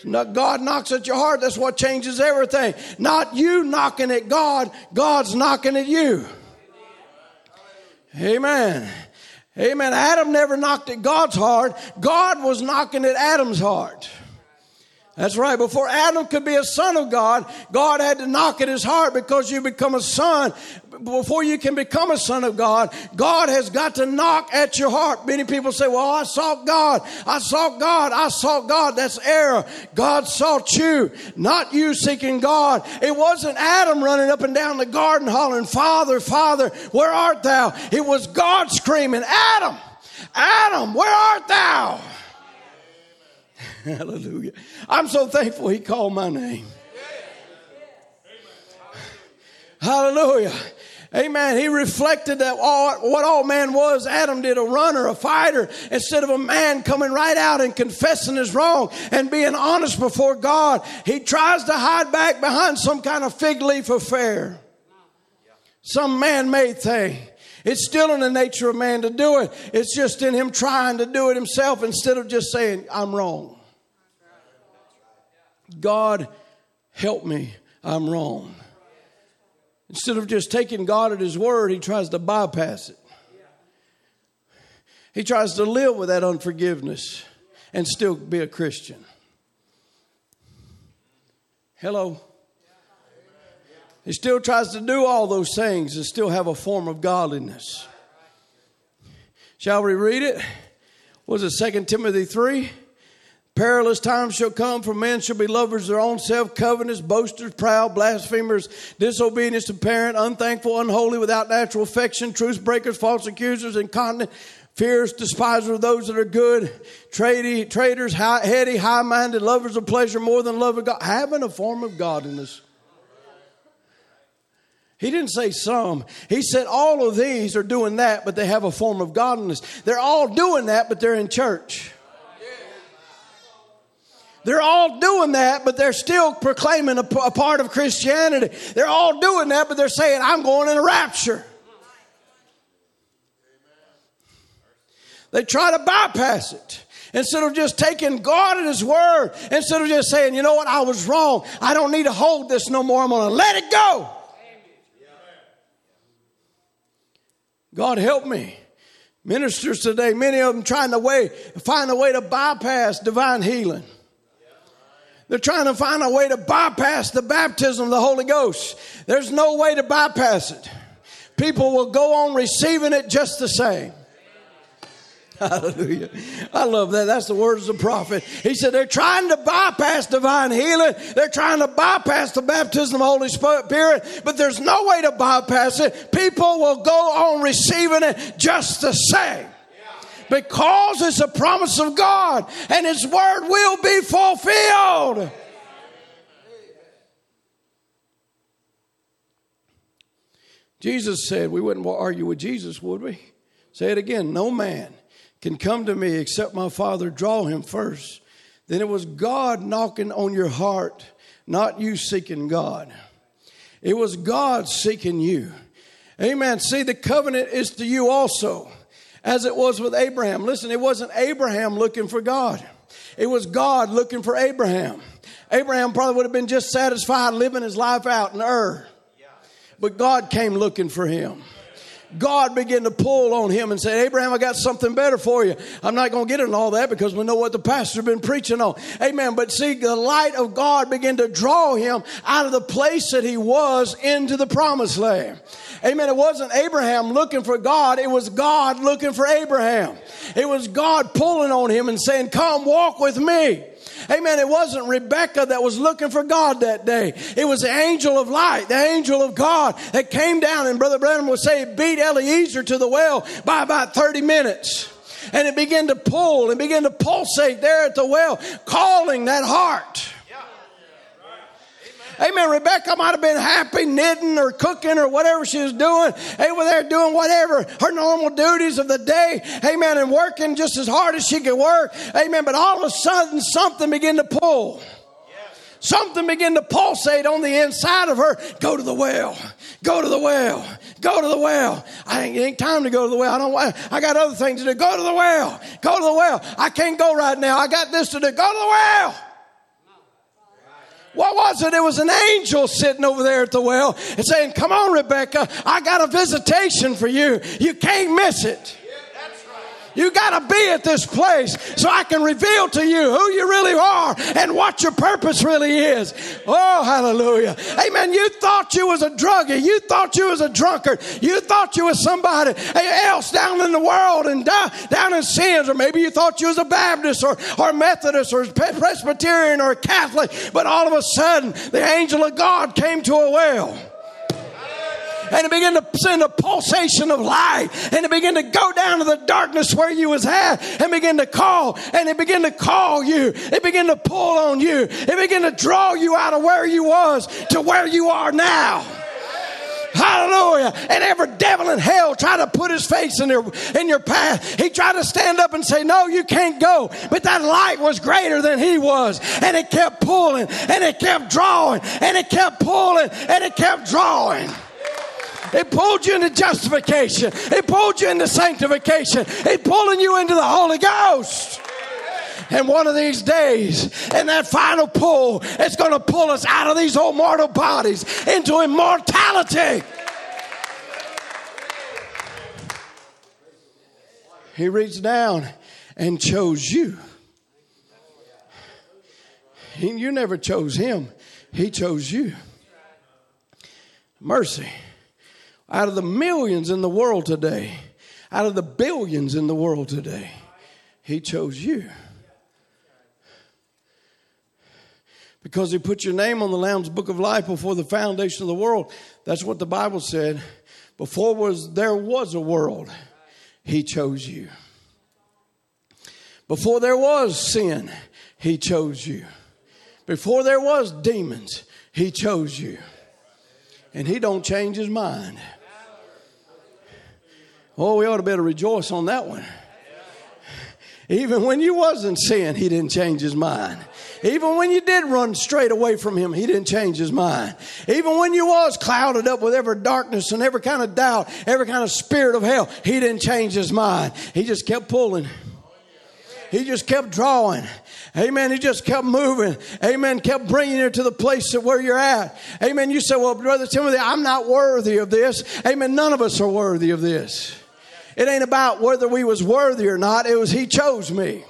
[0.05, 1.39] God knocks at your heart.
[1.39, 2.73] That's what changes everything.
[2.99, 4.71] Not you knocking at God.
[4.93, 6.27] God's knocking at you.
[8.19, 8.89] Amen.
[9.58, 9.93] Amen.
[9.93, 11.78] Adam never knocked at God's heart.
[11.99, 14.10] God was knocking at Adam's heart.
[15.15, 15.58] That's right.
[15.58, 19.13] Before Adam could be a son of God, God had to knock at his heart
[19.13, 20.54] because you become a son.
[21.04, 24.89] Before you can become a son of God, God has got to knock at your
[24.89, 25.28] heart.
[25.28, 27.02] Many people say, Well, I sought God.
[27.28, 28.12] I sought God.
[28.12, 28.95] I sought God.
[28.95, 29.65] That's error.
[29.93, 32.84] God sought you, not you seeking God.
[33.04, 37.71] It wasn't Adam running up and down the garden hollering, Father, Father, where art thou?
[37.91, 39.76] It was God screaming, Adam,
[40.34, 42.02] Adam, where art thou?
[43.84, 44.54] Hallelujah.
[44.88, 46.65] I'm so thankful he called my name.
[49.82, 50.54] Hallelujah.
[51.15, 51.58] Amen.
[51.58, 54.08] He reflected that all, what all man was.
[54.08, 58.36] Adam did a runner, a fighter, instead of a man coming right out and confessing
[58.36, 60.82] his wrong and being honest before God.
[61.06, 64.60] He tries to hide back behind some kind of fig leaf affair,
[65.84, 67.17] some man made thing.
[67.63, 69.52] It's still in the nature of man to do it.
[69.73, 73.60] It's just in him trying to do it himself instead of just saying, I'm wrong.
[75.80, 76.28] God,
[76.91, 78.56] help me, I'm wrong.
[79.89, 82.97] Instead of just taking God at His word, he tries to bypass it.
[85.13, 87.23] He tries to live with that unforgiveness
[87.71, 89.06] and still be a Christian.
[91.76, 92.19] Hello.
[94.05, 97.87] He still tries to do all those things and still have a form of godliness.
[99.57, 100.43] Shall we read it?
[101.25, 102.69] Was it 2 Timothy 3?
[103.55, 107.53] Perilous times shall come, for men shall be lovers of their own self, covetous, boasters,
[107.53, 114.31] proud, blasphemers, disobedient to parent, unthankful, unholy, without natural affection, truce breakers, false accusers, incontinent,
[114.73, 116.73] fierce, despisers of those that are good,
[117.11, 121.43] trady, traitors, high, heady, high minded, lovers of pleasure more than love of God, having
[121.43, 122.59] a form of godliness.
[125.03, 126.05] He didn't say some.
[126.29, 129.59] He said all of these are doing that, but they have a form of godliness.
[129.81, 131.91] They're all doing that, but they're in church.
[134.45, 138.55] They're all doing that, but they're still proclaiming a, a part of Christianity.
[138.75, 141.43] They're all doing that, but they're saying, I'm going in a rapture.
[145.31, 146.85] They try to bypass it.
[147.13, 150.69] Instead of just taking God at His word, instead of just saying, you know what,
[150.69, 151.45] I was wrong.
[151.59, 153.03] I don't need to hold this no more.
[153.03, 154.09] I'm going to let it go.
[157.73, 158.57] God help me.
[159.25, 163.83] Ministers today, many of them trying to way, find a way to bypass divine healing.
[165.29, 168.77] They're trying to find a way to bypass the baptism of the Holy Ghost.
[169.07, 170.69] There's no way to bypass it.
[171.38, 173.93] People will go on receiving it just the same.
[175.39, 176.10] Hallelujah.
[176.54, 177.06] I love that.
[177.06, 178.24] That's the words of the prophet.
[178.24, 180.93] He said they're trying to bypass divine healing.
[181.15, 185.12] They're trying to bypass the baptism of the Holy Spirit, but there's no way to
[185.12, 186.12] bypass it.
[186.12, 189.48] People will go on receiving it just the same
[190.30, 195.32] because it's a promise of God and His word will be fulfilled.
[200.80, 203.19] Jesus said, we wouldn't argue with Jesus, would we?
[203.72, 204.34] Say it again.
[204.34, 204.93] No man
[205.43, 208.21] can come to me except my Father draw him first.
[208.67, 211.06] Then it was God knocking on your heart,
[211.45, 212.93] not you seeking God.
[213.82, 215.51] It was God seeking you.
[216.21, 216.62] Amen.
[216.62, 218.71] See, the covenant is to you also
[219.21, 220.45] as it was with Abraham.
[220.45, 222.65] Listen, it wasn't Abraham looking for God,
[223.17, 225.01] it was God looking for Abraham.
[225.51, 228.88] Abraham probably would have been just satisfied living his life out in Ur.
[229.77, 231.43] But God came looking for him.
[232.17, 235.56] God began to pull on him and said, Abraham, I got something better for you.
[235.82, 238.19] I'm not going to get into all that because we know what the pastor's been
[238.19, 238.76] preaching on.
[239.02, 239.36] Amen.
[239.36, 243.23] But see, the light of God began to draw him out of the place that
[243.23, 245.39] he was into the promised land.
[245.84, 246.08] Amen.
[246.08, 247.99] It wasn't Abraham looking for God.
[247.99, 249.97] It was God looking for Abraham.
[250.36, 253.63] It was God pulling on him and saying, come walk with me.
[254.09, 254.39] Amen.
[254.39, 257.13] It wasn't Rebecca that was looking for God that day.
[257.37, 260.99] It was the angel of light, the angel of God that came down and Brother
[260.99, 264.89] Branham would say beat Eliezer to the well by about 30 minutes.
[265.31, 269.45] And it began to pull and began to pulsate there at the well, calling that
[269.45, 270.05] heart.
[272.19, 272.49] Amen.
[272.49, 276.13] Rebecca might have been happy knitting or cooking or whatever she was doing.
[276.39, 279.41] Over there doing whatever her normal duties of the day.
[279.63, 279.97] Amen.
[279.97, 281.93] And working just as hard as she could work.
[282.15, 282.43] Amen.
[282.45, 284.82] But all of a sudden something began to pull.
[285.84, 288.38] Something began to pulsate on the inside of her.
[288.62, 289.38] Go to the well.
[289.84, 290.65] Go to the well.
[291.02, 291.86] Go to the well.
[292.06, 293.34] I ain't, ain't time to go to the well.
[293.34, 294.76] I don't I got other things to do.
[294.76, 295.60] Go to the well.
[295.82, 296.41] Go to the well.
[296.58, 297.58] I can't go right now.
[297.58, 298.32] I got this to do.
[298.32, 299.33] Go to the well.
[301.13, 301.73] What was it?
[301.73, 305.47] It was an angel sitting over there at the well and saying, Come on, Rebecca,
[305.65, 307.39] I got a visitation for you.
[307.60, 308.78] You can't miss it.
[309.95, 313.49] You got to be at this place so I can reveal to you who you
[313.49, 316.13] really are and what your purpose really is.
[316.47, 317.56] Oh, hallelujah.
[317.86, 318.13] Amen.
[318.13, 319.62] You thought you was a druggie.
[319.62, 321.01] You thought you was a drunkard.
[321.21, 325.69] You thought you was somebody else down in the world and down in sins.
[325.69, 330.32] Or maybe you thought you was a Baptist or, or Methodist or Presbyterian or Catholic.
[330.53, 333.92] But all of a sudden, the angel of God came to a well
[335.31, 338.99] and it began to send a pulsation of light and it began to go down
[338.99, 342.51] to the darkness where you was at and begin to call and it began to
[342.51, 343.33] call you.
[343.36, 344.88] It began to pull on you.
[344.89, 348.86] It began to draw you out of where you was to where you are now.
[349.93, 350.73] Hallelujah.
[350.89, 354.59] And every devil in hell tried to put his face in your, in your path.
[354.59, 356.89] He tried to stand up and say, No, you can't go.
[357.12, 359.19] But that light was greater than he was.
[359.41, 363.89] And it kept pulling and it kept drawing and it kept pulling and it kept
[363.89, 364.49] drawing.
[365.53, 367.31] It pulled you into justification.
[367.33, 369.25] It pulled you into sanctification.
[369.27, 371.61] It pulling you into the Holy Ghost.
[372.49, 376.67] And one of these days, in that final pull, it's going to pull us out
[376.67, 379.83] of these old mortal bodies into immortality.
[384.55, 385.47] He reached down
[385.97, 386.97] and chose you.
[389.75, 391.09] He, you never chose him,
[391.51, 392.33] he chose you.
[394.19, 394.69] Mercy
[395.73, 397.73] out of the millions in the world today,
[398.31, 400.29] out of the billions in the world today,
[401.01, 401.89] He chose you.
[405.41, 408.47] Because He put your name on the Lamb's Book of Life before the foundation of
[408.47, 408.93] the world.
[409.25, 410.41] That's what the Bible said.
[410.97, 412.89] Before was there was a world,
[413.63, 414.49] He chose you.
[416.47, 417.91] Before there was sin,
[418.38, 419.25] He chose you.
[420.05, 422.77] Before there was demons, He chose you
[423.93, 425.38] and he don't change his mind.
[427.77, 429.43] Oh, we ought to be able to rejoice on that one.
[431.09, 433.79] Even when you wasn't sin, he didn't change his mind.
[434.23, 437.55] Even when you did run straight away from him, he didn't change his mind.
[437.89, 441.65] Even when you was clouded up with every darkness and every kind of doubt, every
[441.65, 444.13] kind of spirit of hell, he didn't change his mind.
[444.33, 445.27] He just kept pulling.
[446.51, 447.63] He just kept drawing.
[448.15, 448.51] Amen.
[448.51, 449.57] He just kept moving.
[449.83, 450.19] Amen.
[450.21, 452.39] Kept bringing you to the place of where you're at.
[452.62, 452.91] Amen.
[452.91, 455.43] You say, well, Brother Timothy, I'm not worthy of this.
[455.65, 455.95] Amen.
[455.95, 457.59] None of us are worthy of this.
[458.15, 460.26] It ain't about whether we was worthy or not.
[460.26, 461.43] It was He chose me.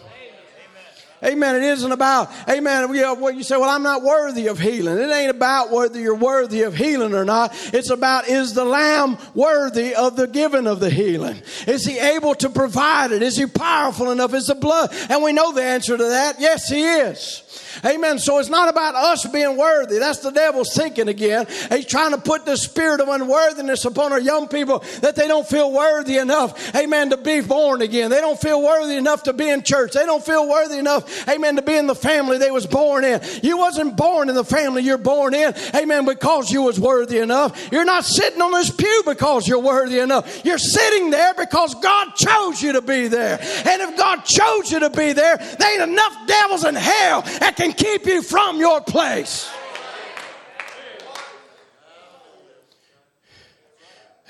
[1.24, 1.56] Amen.
[1.56, 4.98] It isn't about, amen, what you say, well, I'm not worthy of healing.
[4.98, 7.52] It ain't about whether you're worthy of healing or not.
[7.74, 11.42] It's about, is the lamb worthy of the giving of the healing?
[11.66, 13.22] Is he able to provide it?
[13.22, 14.34] Is he powerful enough?
[14.34, 14.94] Is the blood?
[15.10, 16.42] And we know the answer to that.
[16.42, 17.63] Yes, he is.
[17.86, 18.20] Amen.
[18.20, 20.00] So it's not about us being worthy.
[20.00, 21.48] That's the devil sinking again.
[21.70, 25.48] He's trying to put the spirit of unworthiness upon our young people that they don't
[25.48, 28.10] feel worthy enough, amen, to be born again.
[28.10, 29.94] They don't feel worthy enough to be in church.
[29.94, 33.22] They don't feel worthy enough, amen, to be in the family they was born in.
[33.42, 37.72] You wasn't born in the family you're born in, amen, because you was worthy enough.
[37.72, 40.46] You're not sitting on this pew because you're worthy enough.
[40.46, 43.40] You're sitting there because God chose you to be there.
[43.40, 47.24] And if God chose you to be there, there ain't enough devils in hell
[47.64, 49.50] can keep you from your place.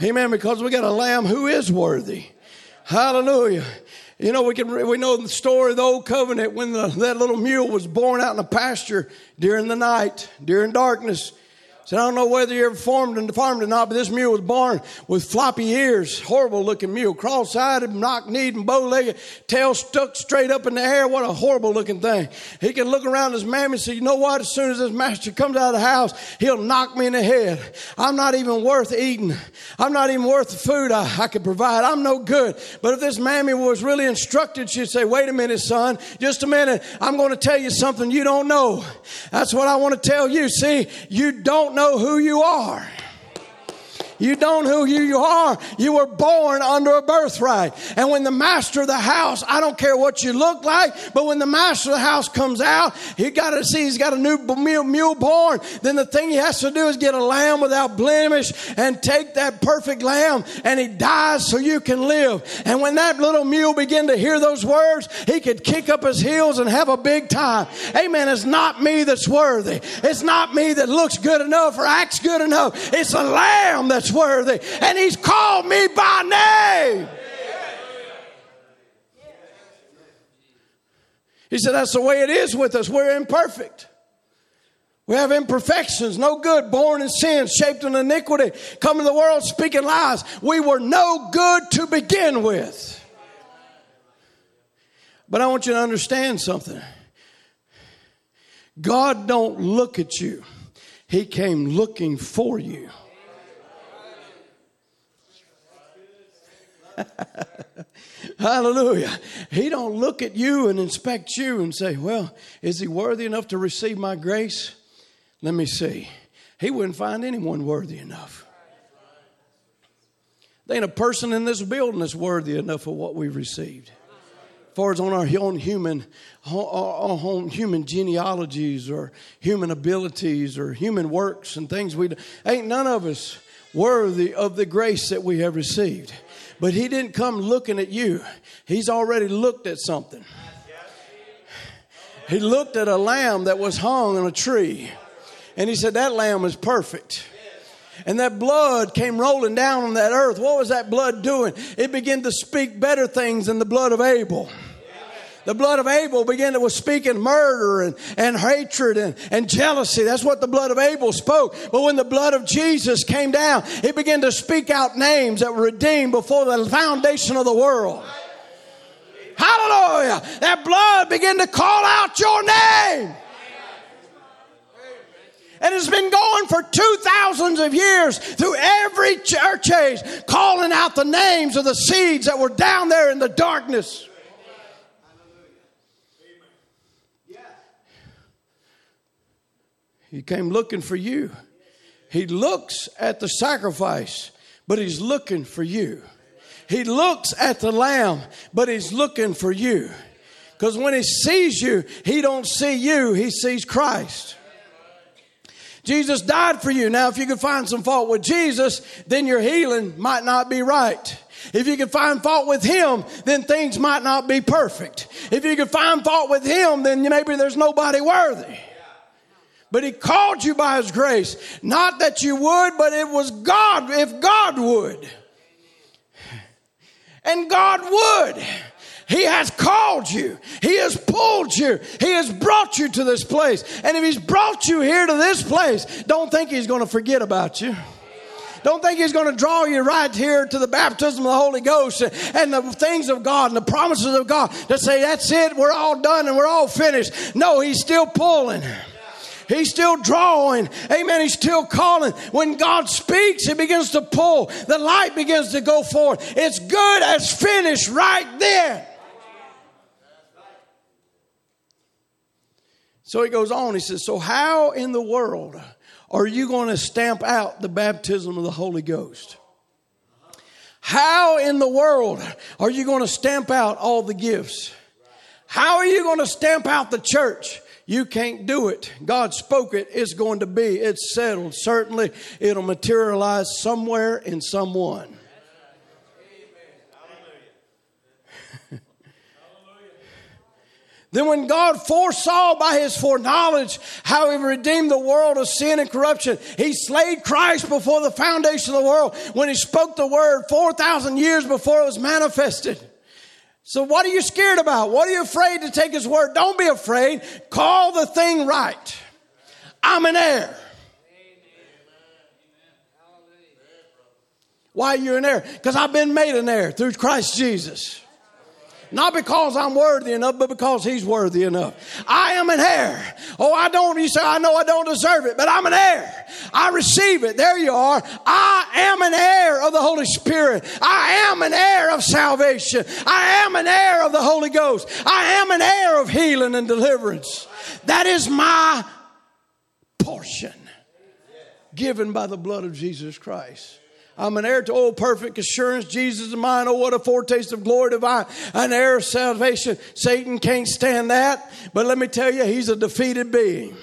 [0.01, 0.31] Amen.
[0.31, 2.25] Because we got a lamb who is worthy.
[2.83, 3.63] Hallelujah.
[4.19, 7.17] You know, we can we know the story of the old covenant when the, that
[7.17, 11.31] little mule was born out in the pasture during the night, during darkness.
[11.85, 14.31] So I don't know whether you ever farmed and farmed or not, but this mule
[14.31, 19.17] was born with floppy ears, horrible looking mule, cross eyed, knock-kneed, and bow-legged,
[19.47, 21.07] tail stuck straight up in the air.
[21.09, 22.29] What a horrible looking thing.
[22.61, 24.39] He can look around his mammy and say, you know what?
[24.39, 27.23] As soon as this master comes out of the house, he'll knock me in the
[27.23, 27.59] head.
[27.97, 29.33] I'm not even worth eating.
[29.77, 31.83] I'm not even worth the food I, I could provide.
[31.83, 32.55] I'm no good.
[32.81, 36.47] But if this mammy was really instructed, she'd say, wait a minute, son, just a
[36.47, 36.81] minute.
[37.01, 38.85] I'm going to tell you something you don't know.
[39.31, 40.47] That's what I want to tell you.
[40.47, 42.87] See, you don't know who you are.
[44.19, 45.57] You don't know who you are.
[45.77, 47.73] You were born under a birthright.
[47.97, 51.25] And when the master of the house, I don't care what you look like, but
[51.25, 54.17] when the master of the house comes out, he got to see he's got a
[54.17, 55.59] new mule, mule born.
[55.81, 59.35] Then the thing he has to do is get a lamb without blemish and take
[59.35, 62.63] that perfect lamb and he dies so you can live.
[62.65, 66.19] And when that little mule began to hear those words, he could kick up his
[66.19, 67.67] heels and have a big time.
[67.95, 68.29] Amen.
[68.29, 69.81] It's not me that's worthy.
[70.03, 72.93] It's not me that looks good enough or acts good enough.
[72.93, 74.59] It's a lamb that's worthy.
[74.81, 77.07] And he's called me by name.
[81.49, 82.89] He said, That's the way it is with us.
[82.89, 83.87] We're imperfect.
[85.05, 89.43] We have imperfections, no good, born in sin, shaped in iniquity, come to the world
[89.43, 90.23] speaking lies.
[90.41, 92.99] We were no good to begin with.
[95.27, 96.81] But I want you to understand something.
[98.79, 100.43] God don't look at you.
[101.07, 102.89] He came looking for you.
[108.39, 109.11] Hallelujah.
[109.51, 113.47] He don't look at you and inspect you and say, "Well, is he worthy enough
[113.49, 114.75] to receive my grace?"
[115.41, 116.09] Let me see.
[116.59, 118.45] He wouldn't find anyone worthy enough.
[120.65, 123.89] There ain't a person in this building that's worthy enough of what we've received.
[123.89, 126.05] As far as on our own human,
[126.49, 132.09] our own human genealogies or human abilities or human works and things we
[132.45, 133.37] ain't none of us
[133.73, 136.13] worthy of the grace that we have received.
[136.63, 138.23] But he didn't come looking at you.
[138.63, 140.23] He's already looked at something.
[142.29, 144.89] He looked at a lamb that was hung on a tree.
[145.57, 147.27] And he said, That lamb is perfect.
[148.05, 150.39] And that blood came rolling down on that earth.
[150.39, 151.51] What was that blood doing?
[151.77, 154.49] It began to speak better things than the blood of Abel.
[155.45, 160.03] The blood of Abel began to was speaking murder and, and hatred and, and jealousy.
[160.03, 161.55] That's what the blood of Abel spoke.
[161.71, 165.53] But when the blood of Jesus came down, it began to speak out names that
[165.53, 168.05] were redeemed before the foundation of the world.
[169.37, 170.21] Hallelujah.
[170.39, 173.15] That blood began to call out your name.
[175.59, 180.95] And it's been going for two thousands of years through every church age, calling out
[180.95, 184.07] the names of the seeds that were down there in the darkness.
[190.13, 191.31] He came looking for you.
[192.11, 194.29] He looks at the sacrifice,
[194.67, 196.03] but he's looking for you.
[196.69, 198.21] He looks at the lamb,
[198.53, 199.89] but he's looking for you.
[200.51, 204.35] Because when he sees you, he don't see you, he sees Christ.
[205.83, 206.91] Jesus died for you.
[206.91, 210.61] Now, if you can find some fault with Jesus, then your healing might not be
[210.61, 211.23] right.
[211.55, 215.07] If you can find fault with him, then things might not be perfect.
[215.31, 218.59] If you can find fault with him, then maybe there's nobody worthy.
[219.73, 221.35] But he called you by his grace.
[221.63, 225.09] Not that you would, but it was God, if God would.
[227.23, 228.45] And God would.
[229.09, 230.37] He has called you.
[230.61, 231.79] He has pulled you.
[231.99, 233.63] He has brought you to this place.
[233.83, 237.23] And if He's brought you here to this place, don't think He's going to forget
[237.23, 237.75] about you.
[238.63, 241.61] Don't think He's going to draw you right here to the baptism of the Holy
[241.61, 242.03] Ghost
[242.35, 245.71] and the things of God and the promises of God to say, that's it, we're
[245.71, 247.35] all done and we're all finished.
[247.35, 248.61] No, He's still pulling.
[249.47, 250.69] He's still drawing.
[250.91, 251.21] Amen.
[251.21, 252.11] He's still calling.
[252.31, 254.47] When God speaks, He begins to pull.
[254.67, 256.37] The light begins to go forth.
[256.37, 258.87] It's good as finished right there.
[263.13, 265.55] So he goes on, he says, So, how in the world
[266.09, 269.37] are you going to stamp out the baptism of the Holy Ghost?
[270.81, 272.21] How in the world
[272.59, 274.73] are you going to stamp out all the gifts?
[275.45, 277.61] How are you going to stamp out the church?
[277.85, 278.91] You can't do it.
[279.03, 279.89] God spoke it.
[279.91, 280.79] It's going to be.
[280.79, 281.53] It's settled.
[281.53, 285.17] Certainly, it'll materialize somewhere in someone.
[291.11, 295.87] Then, when God foresaw by his foreknowledge how he redeemed the world of sin and
[295.87, 300.45] corruption, he slayed Christ before the foundation of the world when he spoke the word
[300.49, 302.79] 4,000 years before it was manifested.
[303.63, 304.91] So, what are you scared about?
[304.91, 306.33] What are you afraid to take his word?
[306.33, 307.21] Don't be afraid.
[307.49, 308.97] Call the thing right.
[309.81, 310.57] I'm an heir.
[314.73, 315.45] Why are you an heir?
[315.53, 318.02] Because I've been made an heir through Christ Jesus.
[318.93, 322.03] Not because I'm worthy enough, but because He's worthy enough.
[322.07, 323.15] I am an heir.
[323.39, 326.27] Oh, I don't, you say, I know I don't deserve it, but I'm an heir.
[326.53, 327.35] I receive it.
[327.35, 328.03] There you are.
[328.25, 330.63] I am an heir of the Holy Spirit.
[330.79, 332.85] I am an heir of salvation.
[333.07, 334.87] I am an heir of the Holy Ghost.
[335.07, 337.47] I am an heir of healing and deliverance.
[337.85, 338.85] That is my
[339.97, 340.53] portion
[341.73, 343.79] given by the blood of Jesus Christ.
[344.17, 345.85] I'm an heir to all perfect assurance.
[345.85, 346.67] Jesus is mine.
[346.67, 348.25] Oh, what a foretaste of glory divine.
[348.53, 349.77] An heir of salvation.
[349.95, 351.51] Satan can't stand that.
[351.73, 353.75] But let me tell you, he's a defeated being.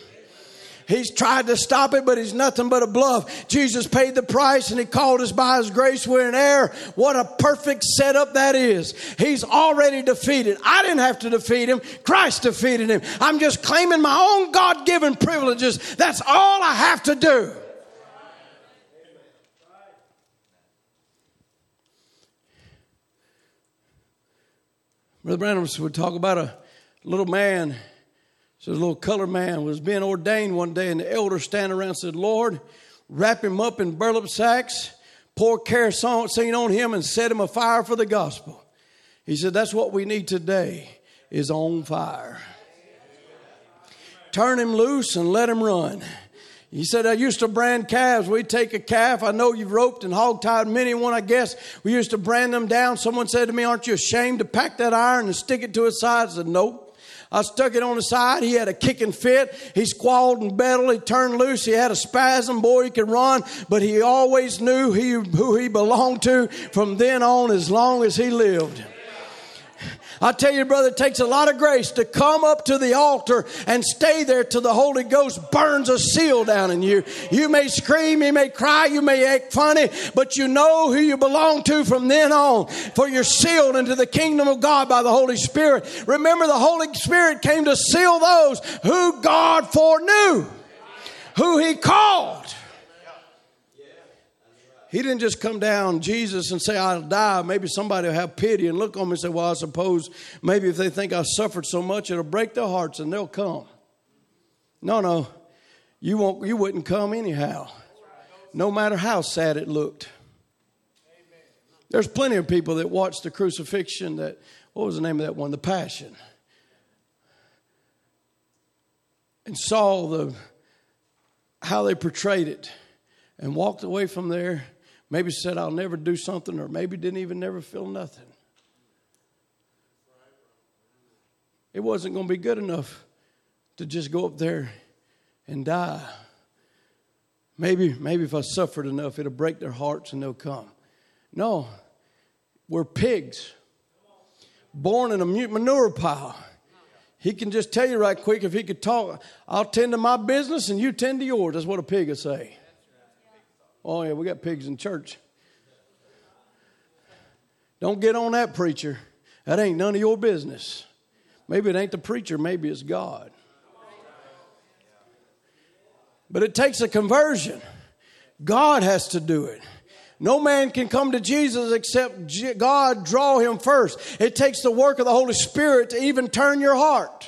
[0.87, 3.47] He's tried to stop it, but he's nothing but a bluff.
[3.47, 6.05] Jesus paid the price and he called us by his grace.
[6.05, 6.72] We're an heir.
[6.97, 8.93] What a perfect setup that is.
[9.16, 10.59] He's already defeated.
[10.64, 11.81] I didn't have to defeat him.
[12.03, 13.03] Christ defeated him.
[13.20, 15.95] I'm just claiming my own God given privileges.
[15.95, 17.53] That's all I have to do.
[25.23, 26.57] Brother Branham would talk about a
[27.05, 27.77] little man
[28.61, 31.95] so a little colored man was being ordained one day, and the elder standing around
[31.95, 32.61] said, Lord,
[33.09, 34.93] wrap him up in burlap sacks,
[35.35, 38.62] pour kerosene on him, and set him afire for the gospel.
[39.25, 40.91] He said, That's what we need today
[41.31, 42.39] is on fire.
[44.31, 46.03] Turn him loose and let him run.
[46.71, 48.29] He said, I used to brand calves.
[48.29, 49.25] We'd take a calf.
[49.25, 51.57] I know you've roped and hog tied many one, I guess.
[51.83, 52.97] We used to brand them down.
[52.97, 55.85] Someone said to me, Aren't you ashamed to pack that iron and stick it to
[55.85, 56.29] his side?
[56.29, 56.87] I said, Nope.
[57.33, 58.43] I stuck it on the side.
[58.43, 59.55] He had a kicking fit.
[59.75, 60.93] He squalled and battled.
[60.93, 61.64] He turned loose.
[61.64, 62.61] He had a spasm.
[62.61, 67.23] Boy, he could run, but he always knew he, who he belonged to from then
[67.23, 68.85] on as long as he lived.
[70.23, 72.93] I tell you, brother, it takes a lot of grace to come up to the
[72.93, 77.05] altar and stay there till the Holy Ghost burns a seal down in you.
[77.31, 81.16] You may scream, you may cry, you may act funny, but you know who you
[81.16, 85.11] belong to from then on, for you're sealed into the kingdom of God by the
[85.11, 86.05] Holy Spirit.
[86.07, 90.47] Remember, the Holy Spirit came to seal those who God foreknew,
[91.37, 92.55] who He called.
[94.91, 97.43] He didn't just come down, Jesus, and say, I'll die.
[97.43, 100.11] Maybe somebody will have pity and look on me and say, Well, I suppose
[100.43, 103.66] maybe if they think I suffered so much, it'll break their hearts and they'll come.
[104.82, 105.28] No, no.
[106.01, 107.68] You, won't, you wouldn't come anyhow,
[108.53, 110.09] no matter how sad it looked.
[111.91, 114.38] There's plenty of people that watched the crucifixion that,
[114.72, 115.53] what was the name of that one?
[115.53, 116.16] The Passion.
[119.47, 120.34] And saw the,
[121.62, 122.72] how they portrayed it
[123.38, 124.64] and walked away from there
[125.11, 128.27] Maybe said, I'll never do something, or maybe didn't even never feel nothing.
[131.73, 133.05] It wasn't going to be good enough
[133.77, 134.71] to just go up there
[135.47, 136.03] and die.
[137.59, 140.71] Maybe, maybe if I suffered enough, it'll break their hearts and they'll come.
[141.35, 141.69] No,
[142.69, 143.53] we're pigs,
[144.73, 146.37] born in a manure pile.
[147.19, 150.17] He can just tell you right quick if he could talk, I'll tend to my
[150.17, 151.55] business and you tend to yours.
[151.55, 152.57] That's what a pig will say.
[153.85, 155.18] Oh, yeah, we got pigs in church.
[157.81, 158.99] Don't get on that preacher.
[159.47, 160.85] That ain't none of your business.
[161.49, 163.31] Maybe it ain't the preacher, maybe it's God.
[166.31, 167.61] But it takes a conversion.
[168.45, 169.61] God has to do it.
[170.20, 173.99] No man can come to Jesus except God draw him first.
[174.20, 177.26] It takes the work of the Holy Spirit to even turn your heart.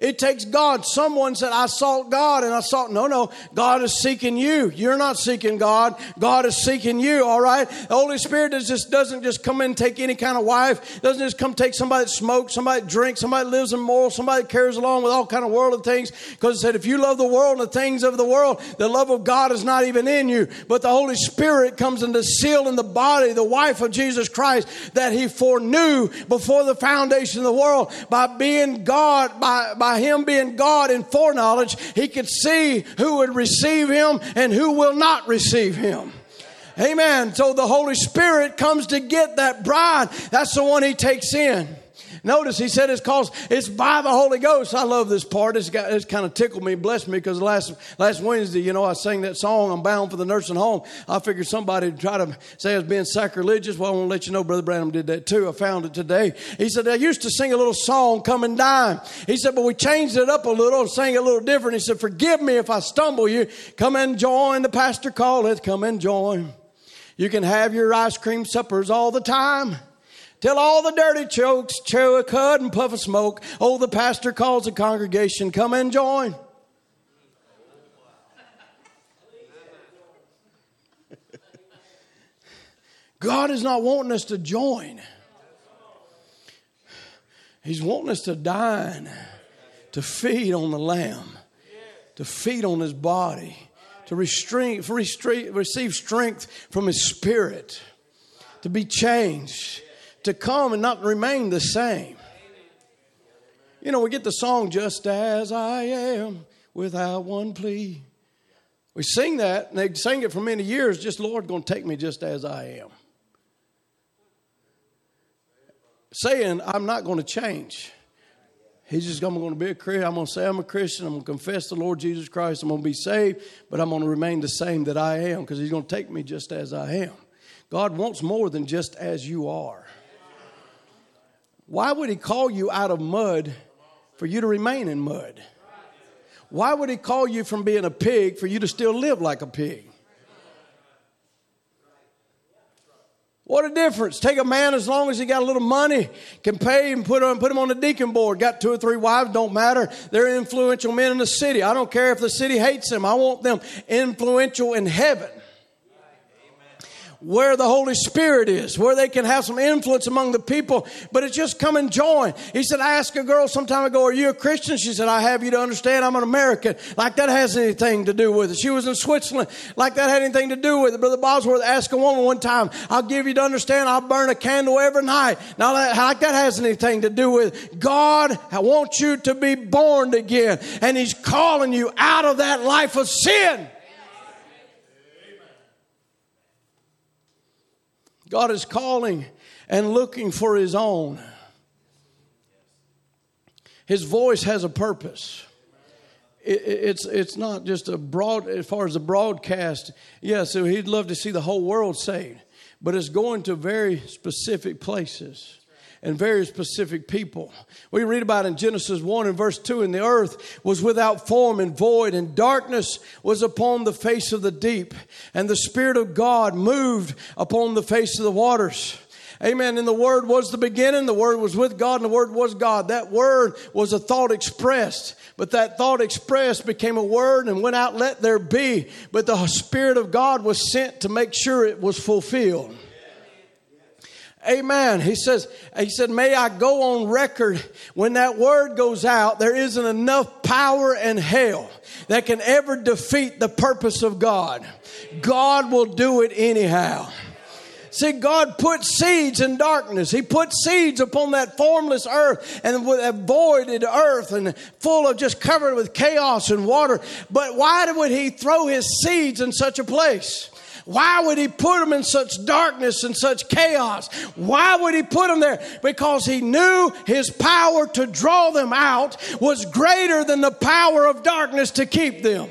[0.00, 0.84] It takes God.
[0.84, 4.70] Someone said, I sought God, and I sought, no, no, God is seeking you.
[4.74, 5.96] You're not seeking God.
[6.18, 7.68] God is seeking you, all right?
[7.68, 11.22] The Holy Spirit just, doesn't just come in and take any kind of wife, doesn't
[11.22, 14.48] just come take somebody that smokes, somebody that drinks, somebody that lives immoral, somebody that
[14.48, 16.10] carries along with all kind of worldly things.
[16.30, 18.88] Because it said, if you love the world and the things of the world, the
[18.88, 20.48] love of God is not even in you.
[20.68, 24.68] But the Holy Spirit comes into seal in the body, the wife of Jesus Christ,
[24.94, 30.00] that He foreknew before the foundation of the world by being God, by, by by
[30.00, 34.94] him being God in foreknowledge, he could see who would receive him and who will
[34.94, 36.10] not receive him.
[36.80, 37.34] Amen.
[37.34, 40.08] So the Holy Spirit comes to get that bride.
[40.30, 41.68] That's the one he takes in.
[42.24, 44.74] Notice he said it's called it's by the Holy Ghost.
[44.74, 45.58] I love this part.
[45.58, 48.82] It's got it's kind of tickled me, blessed me because last last Wednesday, you know,
[48.82, 49.70] I sang that song.
[49.70, 50.82] I'm bound for the nursing home.
[51.06, 53.76] I figured somebody would try to say I was being sacrilegious.
[53.76, 55.48] Well, I want to let you know, Brother Branham did that too.
[55.48, 56.32] I found it today.
[56.56, 59.62] He said I used to sing a little song, "Come and Dine." He said, but
[59.62, 61.74] we changed it up a little, sang it a little different.
[61.74, 63.46] He said, "Forgive me if I stumble you.
[63.76, 65.42] Come and join the pastor call.
[65.42, 66.54] Let's come and join."
[67.16, 69.76] You can have your ice cream suppers all the time.
[70.44, 73.40] Till all the dirty chokes chew a cud and puff a smoke.
[73.62, 76.34] Oh, the pastor calls the congregation, come and join.
[83.20, 85.00] God is not wanting us to join.
[87.62, 89.08] He's wanting us to dine,
[89.92, 91.38] to feed on the Lamb,
[92.16, 93.56] to feed on His body,
[94.08, 94.84] to receive
[95.94, 97.80] strength from His Spirit,
[98.60, 99.80] to be changed
[100.24, 102.16] to come and not remain the same.
[103.80, 108.02] You know, we get the song, Just as I am, without one plea.
[108.94, 111.96] We sing that, and they sing it for many years, just Lord to take me
[111.96, 112.88] just as I am.
[116.12, 117.92] Saying, I'm not to change.
[118.86, 120.04] He's just I'm to be a Christian.
[120.04, 121.06] I'm to say I'm a Christian.
[121.06, 122.62] I'm to confess the Lord Jesus Christ.
[122.62, 125.70] I'm to be saved, but I'm to remain the same that I am because He's
[125.82, 127.14] to take me just as I am.
[127.70, 129.83] God wants more than just as you are.
[131.66, 133.54] Why would He call you out of mud
[134.16, 135.42] for you to remain in mud?
[136.54, 139.42] Why would he call you from being a pig for you to still live like
[139.42, 139.90] a pig?
[143.42, 144.20] What a difference.
[144.20, 146.08] Take a man as long as he got a little money,
[146.44, 148.38] can pay and put him, put him on the deacon board.
[148.38, 149.90] Got two or three wives, don't matter.
[150.12, 151.62] They're influential men in the city.
[151.62, 153.04] I don't care if the city hates them.
[153.04, 155.28] I want them influential in heaven
[157.24, 161.24] where the Holy Spirit is, where they can have some influence among the people, but
[161.24, 162.34] it's just come and join.
[162.52, 164.76] He said, I asked a girl some time ago, Are you a Christian?
[164.76, 166.76] She said, I have you to understand I'm an American.
[166.96, 168.58] Like that has anything to do with it.
[168.58, 171.00] She was in Switzerland, like that had anything to do with it.
[171.00, 174.34] Brother Bosworth asked a woman one time, I'll give you to understand I'll burn a
[174.34, 175.38] candle every night.
[175.56, 177.78] Now, that, like that has anything to do with it.
[177.78, 182.96] God wants you to be born again, and He's calling you out of that life
[182.96, 183.68] of sin.
[188.34, 189.26] God is calling
[189.68, 191.22] and looking for His own.
[193.86, 195.46] His voice has a purpose.
[196.40, 201.06] it's, it's not just a broad, as far as the broadcast, yes, so he'd love
[201.06, 202.40] to see the whole world saved,
[202.82, 205.60] but it's going to very specific places
[206.04, 207.52] and very specific people.
[207.90, 211.58] We read about in Genesis 1 and verse 2 and the earth was without form
[211.58, 214.94] and void, and darkness was upon the face of the deep,
[215.32, 218.98] and the Spirit of God moved upon the face of the waters.
[219.42, 219.78] Amen.
[219.78, 221.06] And the Word was the beginning.
[221.06, 222.88] The Word was with God, and the Word was God.
[222.88, 225.16] That Word was a thought expressed.
[225.36, 228.88] But that thought expressed became a word and went out, let there be.
[229.10, 232.76] But the Spirit of God was sent to make sure it was fulfilled.
[234.48, 235.00] Amen.
[235.00, 237.64] He says, he said, may I go on record
[237.94, 241.70] when that word goes out, there isn't enough power in hell
[242.08, 244.66] that can ever defeat the purpose of God.
[245.22, 247.10] God will do it anyhow.
[247.94, 250.10] See, God put seeds in darkness.
[250.10, 255.40] He put seeds upon that formless earth and that voided earth and full of just
[255.40, 257.00] covered with chaos and water.
[257.30, 260.50] But why would He throw His seeds in such a place?
[260.84, 264.12] Why would he put them in such darkness and such chaos?
[264.36, 265.62] Why would he put them there?
[265.82, 271.22] Because he knew his power to draw them out was greater than the power of
[271.22, 272.48] darkness to keep them.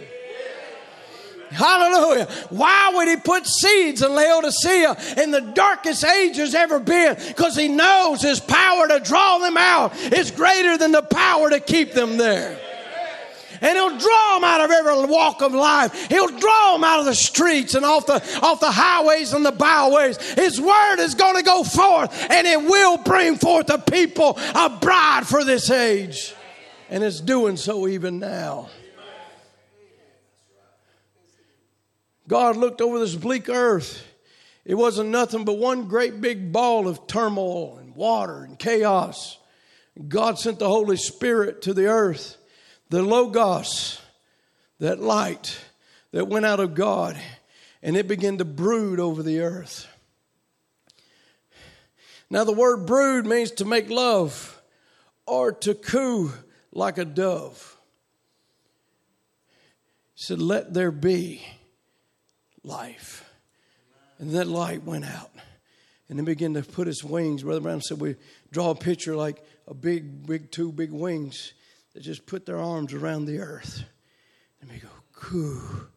[1.51, 2.25] Hallelujah.
[2.49, 7.15] Why would he put seeds in Laodicea in the darkest ages ever been?
[7.27, 11.59] Because he knows his power to draw them out is greater than the power to
[11.59, 12.57] keep them there
[13.63, 16.07] and he'll draw them out of every walk of life.
[16.09, 19.53] He'll draw them out of the streets and off the off the highways and the
[19.53, 20.17] byways.
[20.33, 24.69] His word is going to go forth and it will bring forth a people, a
[24.69, 26.35] bride for this age.
[26.89, 28.69] And it's doing so even now.
[32.27, 34.05] God looked over this bleak earth.
[34.65, 39.37] It wasn't nothing but one great big ball of turmoil and water and chaos.
[40.07, 42.37] God sent the Holy Spirit to the earth
[42.93, 43.99] the Logos,
[44.79, 45.59] that light
[46.11, 47.19] that went out of God,
[47.81, 49.87] and it began to brood over the earth.
[52.29, 54.61] Now, the word brood means to make love
[55.25, 56.33] or to coo
[56.71, 57.75] like a dove.
[60.13, 61.43] He said, Let there be
[62.63, 63.27] life.
[64.19, 65.31] And that light went out.
[66.09, 67.41] And then began to put its wings.
[67.41, 68.17] Brother Brown said, We
[68.51, 71.53] draw a picture like a big, big, two big wings
[71.93, 73.83] that just put their arms around the earth
[74.61, 75.87] and we go, coo,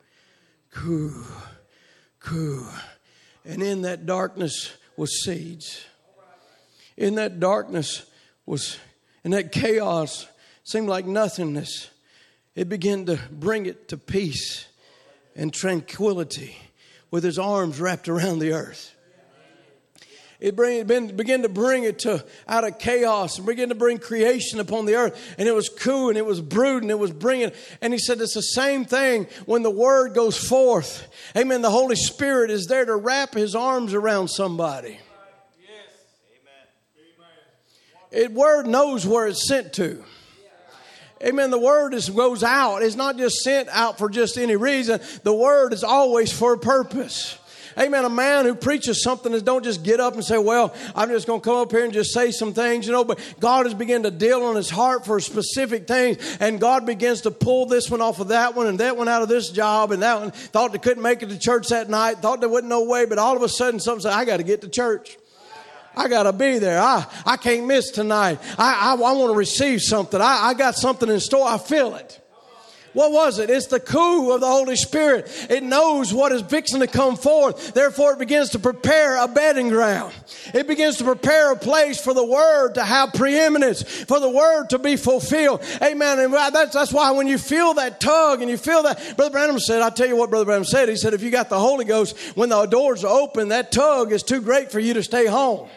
[0.70, 1.24] coo,
[2.18, 2.66] coo.
[3.44, 5.84] And in that darkness was seeds.
[6.96, 8.04] In that darkness
[8.44, 8.78] was,
[9.22, 10.26] in that chaos,
[10.64, 11.90] seemed like nothingness.
[12.56, 14.66] It began to bring it to peace
[15.36, 16.56] and tranquility
[17.10, 18.95] with his arms wrapped around the earth.
[20.38, 24.60] It bring, began to bring it to out of chaos and begin to bring creation
[24.60, 25.34] upon the earth.
[25.38, 26.90] And it was cool and it was brooding.
[26.90, 27.52] It was bringing.
[27.80, 31.08] And he said it's the same thing when the word goes forth.
[31.36, 31.62] Amen.
[31.62, 34.98] The Holy Spirit is there to wrap his arms around somebody.
[35.58, 35.70] Yes.
[38.12, 38.24] Amen.
[38.24, 40.04] It word knows where it's sent to.
[41.24, 41.50] Amen.
[41.50, 42.82] The word is, goes out.
[42.82, 45.00] It's not just sent out for just any reason.
[45.22, 47.38] The word is always for a purpose.
[47.78, 48.06] Amen.
[48.06, 51.26] A man who preaches something is don't just get up and say, well, I'm just
[51.26, 53.74] going to come up here and just say some things, you know, but God has
[53.74, 57.90] begun to deal on his heart for specific things and God begins to pull this
[57.90, 60.30] one off of that one and that one out of this job and that one
[60.30, 63.18] thought they couldn't make it to church that night, thought there wasn't no way, but
[63.18, 65.18] all of a sudden something said, I got to get to church.
[65.94, 66.80] I got to be there.
[66.80, 68.38] I, I can't miss tonight.
[68.58, 70.20] I, I, I want to receive something.
[70.20, 71.46] I, I got something in store.
[71.46, 72.20] I feel it.
[72.96, 73.50] What was it?
[73.50, 75.28] It's the coo of the Holy Spirit.
[75.50, 77.74] It knows what is fixing to come forth.
[77.74, 80.14] Therefore, it begins to prepare a bedding ground.
[80.54, 84.70] It begins to prepare a place for the Word to have preeminence, for the Word
[84.70, 85.62] to be fulfilled.
[85.82, 86.20] Amen.
[86.20, 89.58] And that's, that's why when you feel that tug and you feel that, Brother Branham
[89.58, 90.88] said, I'll tell you what Brother Branham said.
[90.88, 94.10] He said, if you got the Holy Ghost, when the doors are open, that tug
[94.10, 95.68] is too great for you to stay home.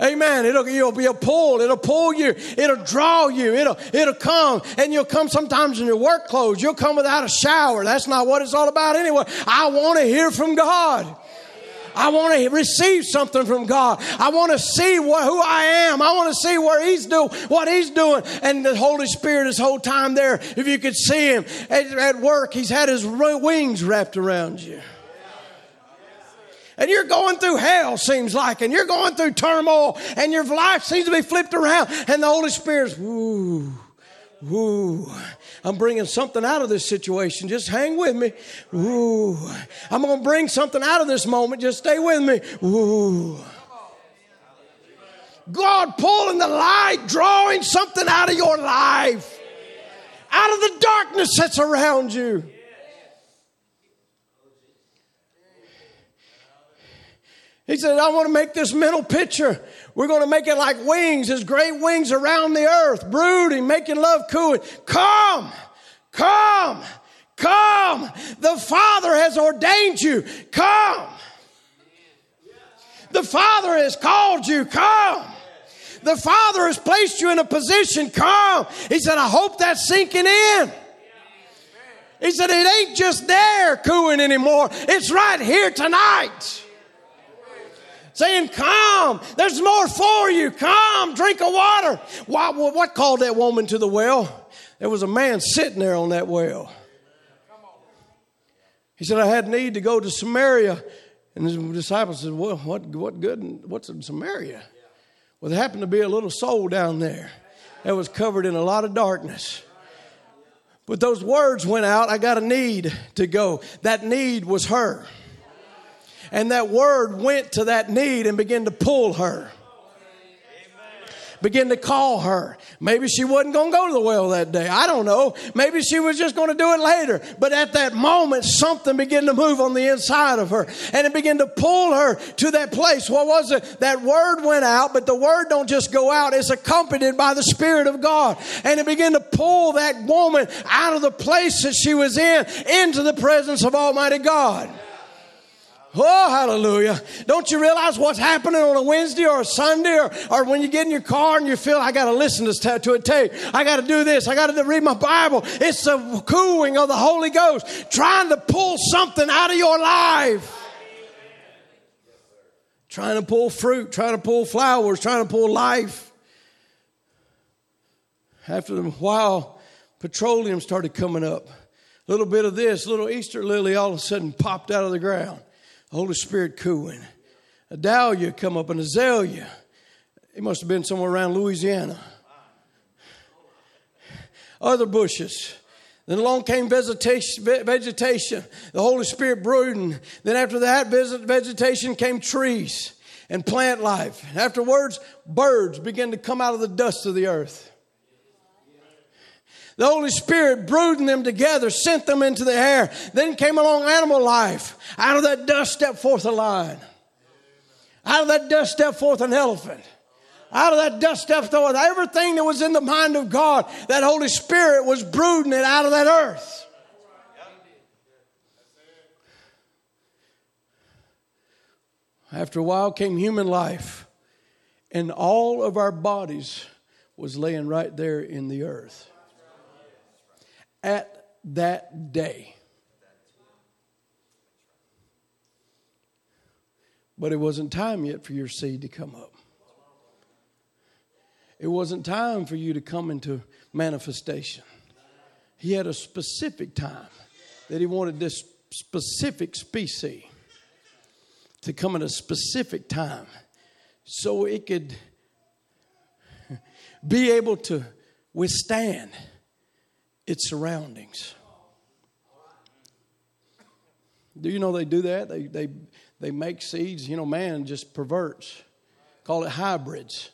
[0.00, 0.46] Amen.
[0.46, 1.60] It'll you'll be a pull.
[1.60, 2.34] It'll pull you.
[2.56, 3.54] It'll draw you.
[3.54, 6.60] It'll it'll come, and you'll come sometimes in your work clothes.
[6.60, 7.84] You'll come without a shower.
[7.84, 9.24] That's not what it's all about anyway.
[9.46, 11.16] I want to hear from God.
[11.96, 14.02] I want to receive something from God.
[14.18, 16.02] I want to see what, who I am.
[16.02, 18.24] I want to see where He's doing, what He's doing.
[18.42, 22.20] And the Holy Spirit, this whole time there, if you could see Him at, at
[22.20, 24.80] work, He's had His wings wrapped around you
[26.76, 30.82] and you're going through hell, seems like, and you're going through turmoil, and your life
[30.82, 33.72] seems to be flipped around, and the Holy Spirit's, woo,
[34.42, 35.06] woo.
[35.64, 37.48] I'm bringing something out of this situation.
[37.48, 38.32] Just hang with me.
[38.70, 39.36] Woo.
[39.90, 41.62] I'm going to bring something out of this moment.
[41.62, 42.40] Just stay with me.
[42.60, 43.38] Woo.
[45.50, 49.38] God pulling the light, drawing something out of your life,
[50.30, 52.44] out of the darkness that's around you.
[57.66, 59.60] He said, I want to make this mental picture.
[59.94, 63.96] We're going to make it like wings, his great wings around the earth, brooding, making
[63.96, 64.60] love cooing.
[64.84, 65.50] Come,
[66.12, 66.82] come,
[67.36, 68.10] come.
[68.40, 70.26] The Father has ordained you.
[70.52, 71.08] Come.
[73.12, 74.66] The Father has called you.
[74.66, 75.24] Come.
[76.02, 78.10] The Father has placed you in a position.
[78.10, 78.66] Come.
[78.90, 80.72] He said, I hope that's sinking in.
[82.20, 84.68] He said, it ain't just there cooing anymore.
[84.70, 86.63] It's right here tonight
[88.14, 90.50] saying, Come, there's more for you.
[90.50, 92.00] Come, drink of water.
[92.26, 94.48] What, what called that woman to the well?
[94.78, 96.72] There was a man sitting there on that well.
[98.96, 100.82] He said, I had need to go to Samaria.
[101.36, 103.64] And his disciples said, Well, what, what good?
[103.66, 104.62] What's in Samaria?
[105.40, 107.30] Well, there happened to be a little soul down there
[107.82, 109.62] that was covered in a lot of darkness.
[110.86, 113.62] But those words went out, I got a need to go.
[113.82, 115.06] That need was her.
[116.34, 119.52] And that word went to that need and began to pull her.
[121.40, 122.58] Begin to call her.
[122.80, 124.66] Maybe she wasn't going to go to the well that day.
[124.66, 125.36] I don't know.
[125.54, 127.22] Maybe she was just going to do it later.
[127.38, 131.14] But at that moment, something began to move on the inside of her and it
[131.14, 133.08] began to pull her to that place.
[133.08, 133.62] What was it?
[133.78, 136.32] That word went out, but the word don't just go out.
[136.32, 138.38] It's accompanied by the Spirit of God.
[138.64, 142.44] And it began to pull that woman out of the place that she was in
[142.82, 144.68] into the presence of Almighty God.
[145.96, 147.00] Oh, hallelujah.
[147.26, 150.68] Don't you realize what's happening on a Wednesday or a Sunday or, or when you
[150.68, 153.32] get in your car and you feel, I got to listen to, a tape.
[153.54, 154.26] I got to do this.
[154.26, 155.42] I got to read my Bible.
[155.44, 160.60] It's the cooling of the Holy Ghost trying to pull something out of your life.
[162.88, 166.12] Trying to pull fruit, trying to pull flowers, trying to pull life.
[168.48, 169.60] After a while,
[170.00, 171.48] petroleum started coming up.
[171.48, 174.90] A little bit of this, little Easter lily all of a sudden popped out of
[174.90, 175.40] the ground.
[175.94, 177.00] Holy Spirit cooing.
[177.70, 179.48] A dahlia come up, an azalea.
[180.34, 182.00] He must have been somewhere around Louisiana.
[184.60, 185.54] Other bushes.
[186.06, 188.42] Then along came vegetation, vegetation,
[188.72, 189.96] the Holy Spirit brooding.
[190.24, 192.94] Then after that vegetation came trees
[193.30, 194.24] and plant life.
[194.36, 197.70] Afterwards, birds began to come out of the dust of the earth.
[199.76, 202.92] The Holy Spirit brooding them together, sent them into the air.
[203.12, 204.78] Then came along animal life.
[204.98, 206.78] Out of that dust stepped forth a lion.
[208.06, 209.82] Out of that dust stepped forth an elephant.
[210.52, 213.66] Out of that dust stepped forth everything that was in the mind of God.
[213.88, 216.66] That Holy Spirit was brooding it out of that earth.
[222.30, 224.06] After a while came human life,
[224.90, 226.64] and all of our bodies
[227.16, 229.10] was laying right there in the earth
[230.84, 232.54] at that day.
[237.16, 239.32] But it wasn't time yet for your seed to come up.
[241.58, 243.40] It wasn't time for you to come into
[243.72, 244.64] manifestation.
[245.56, 247.08] He had a specific time
[247.70, 250.24] that he wanted this specific species
[251.62, 253.26] to come at a specific time
[254.04, 254.94] so it could
[257.06, 257.84] be able to
[258.34, 259.10] withstand
[260.26, 261.34] its surroundings.
[264.40, 265.28] Do you know they do that?
[265.28, 265.68] They, they,
[266.20, 267.08] they make seeds.
[267.08, 268.62] You know, man just perverts,
[269.22, 270.30] call it hybrids.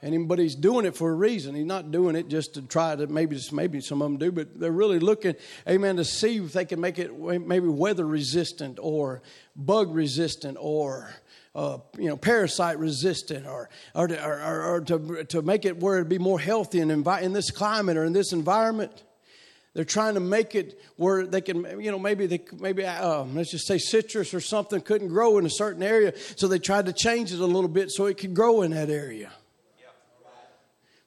[0.00, 1.54] And he's doing it for a reason.
[1.54, 4.60] He's not doing it just to try to maybe maybe some of them do, but
[4.60, 5.34] they're really looking,
[5.66, 9.22] amen, to see if they can make it maybe weather resistant or
[9.56, 11.08] bug resistant or
[11.54, 15.96] uh, you know, parasite resistant or, or, to, or, or, to, to make it where
[15.96, 19.04] it'd be more healthy envi- in this climate or in this environment.
[19.74, 23.50] They're trying to make it where they can, you know, maybe they maybe uh, let's
[23.50, 26.92] just say citrus or something couldn't grow in a certain area, so they tried to
[26.92, 29.32] change it a little bit so it could grow in that area.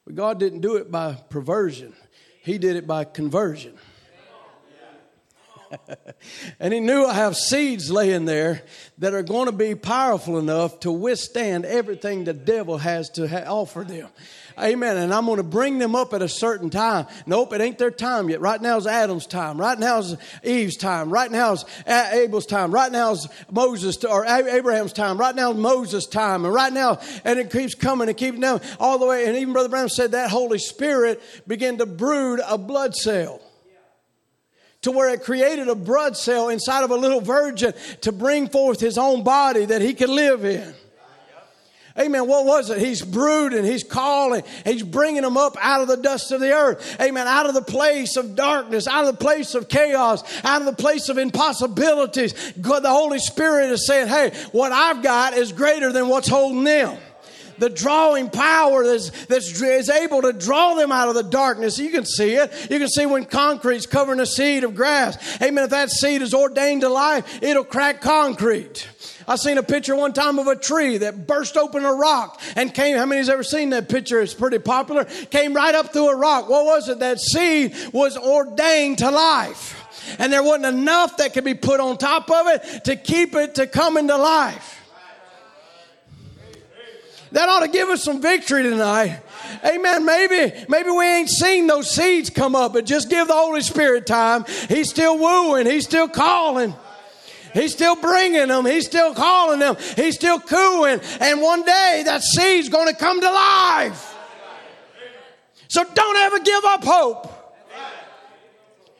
[0.05, 1.93] But God didn't do it by perversion;
[2.43, 3.73] He did it by conversion.
[6.59, 8.63] and he knew I have seeds laying there
[8.97, 13.45] that are going to be powerful enough to withstand everything the devil has to ha-
[13.47, 14.09] offer them.
[14.59, 14.97] Amen.
[14.97, 17.05] And I'm going to bring them up at a certain time.
[17.27, 18.41] Nope, it ain't their time yet.
[18.41, 19.59] Right now is Adam's time.
[19.59, 21.11] Right now is Eve's time.
[21.11, 22.71] Right now is Abel's time.
[22.71, 25.19] Right now is Moses or Abraham's time.
[25.19, 26.43] Right now is Moses' time.
[26.43, 29.27] And right now, and it keeps coming and keeps down all the way.
[29.27, 33.41] And even Brother Brown said that Holy Spirit began to brood a blood cell
[34.87, 38.79] to where it created a blood cell inside of a little virgin to bring forth
[38.79, 40.73] his own body that he could live in.
[41.99, 42.25] Amen.
[42.25, 42.77] What was it?
[42.77, 43.65] He's brooding.
[43.65, 44.43] He's calling.
[44.63, 47.01] He's bringing them up out of the dust of the earth.
[47.01, 47.27] Amen.
[47.27, 50.81] Out of the place of darkness, out of the place of chaos, out of the
[50.81, 52.53] place of impossibilities.
[52.61, 56.63] God, the Holy Spirit is saying, hey, what I've got is greater than what's holding
[56.63, 56.97] them
[57.59, 61.79] the drawing power that's, that's is able to draw them out of the darkness.
[61.79, 62.51] You can see it.
[62.69, 65.41] You can see when concrete's covering a seed of grass.
[65.41, 65.63] Amen.
[65.65, 68.87] If that seed is ordained to life, it'll crack concrete.
[69.27, 72.73] I seen a picture one time of a tree that burst open a rock and
[72.73, 72.97] came.
[72.97, 74.21] How many's ever seen that picture?
[74.21, 75.03] It's pretty popular.
[75.03, 76.47] Came right up through a rock.
[76.47, 76.99] What was it?
[76.99, 79.83] That seed was ordained to life.
[80.19, 83.55] And there wasn't enough that could be put on top of it to keep it
[83.55, 84.76] to come into life.
[87.31, 89.21] That ought to give us some victory tonight.
[89.63, 90.05] Amen.
[90.05, 94.05] Maybe, maybe we ain't seen those seeds come up, but just give the Holy Spirit
[94.05, 94.45] time.
[94.69, 95.65] He's still wooing.
[95.65, 96.73] He's still calling.
[97.53, 98.65] He's still bringing them.
[98.65, 99.77] He's still calling them.
[99.95, 100.99] He's still cooing.
[101.19, 104.15] And one day that seed's going to come to life.
[105.67, 107.36] So don't ever give up hope.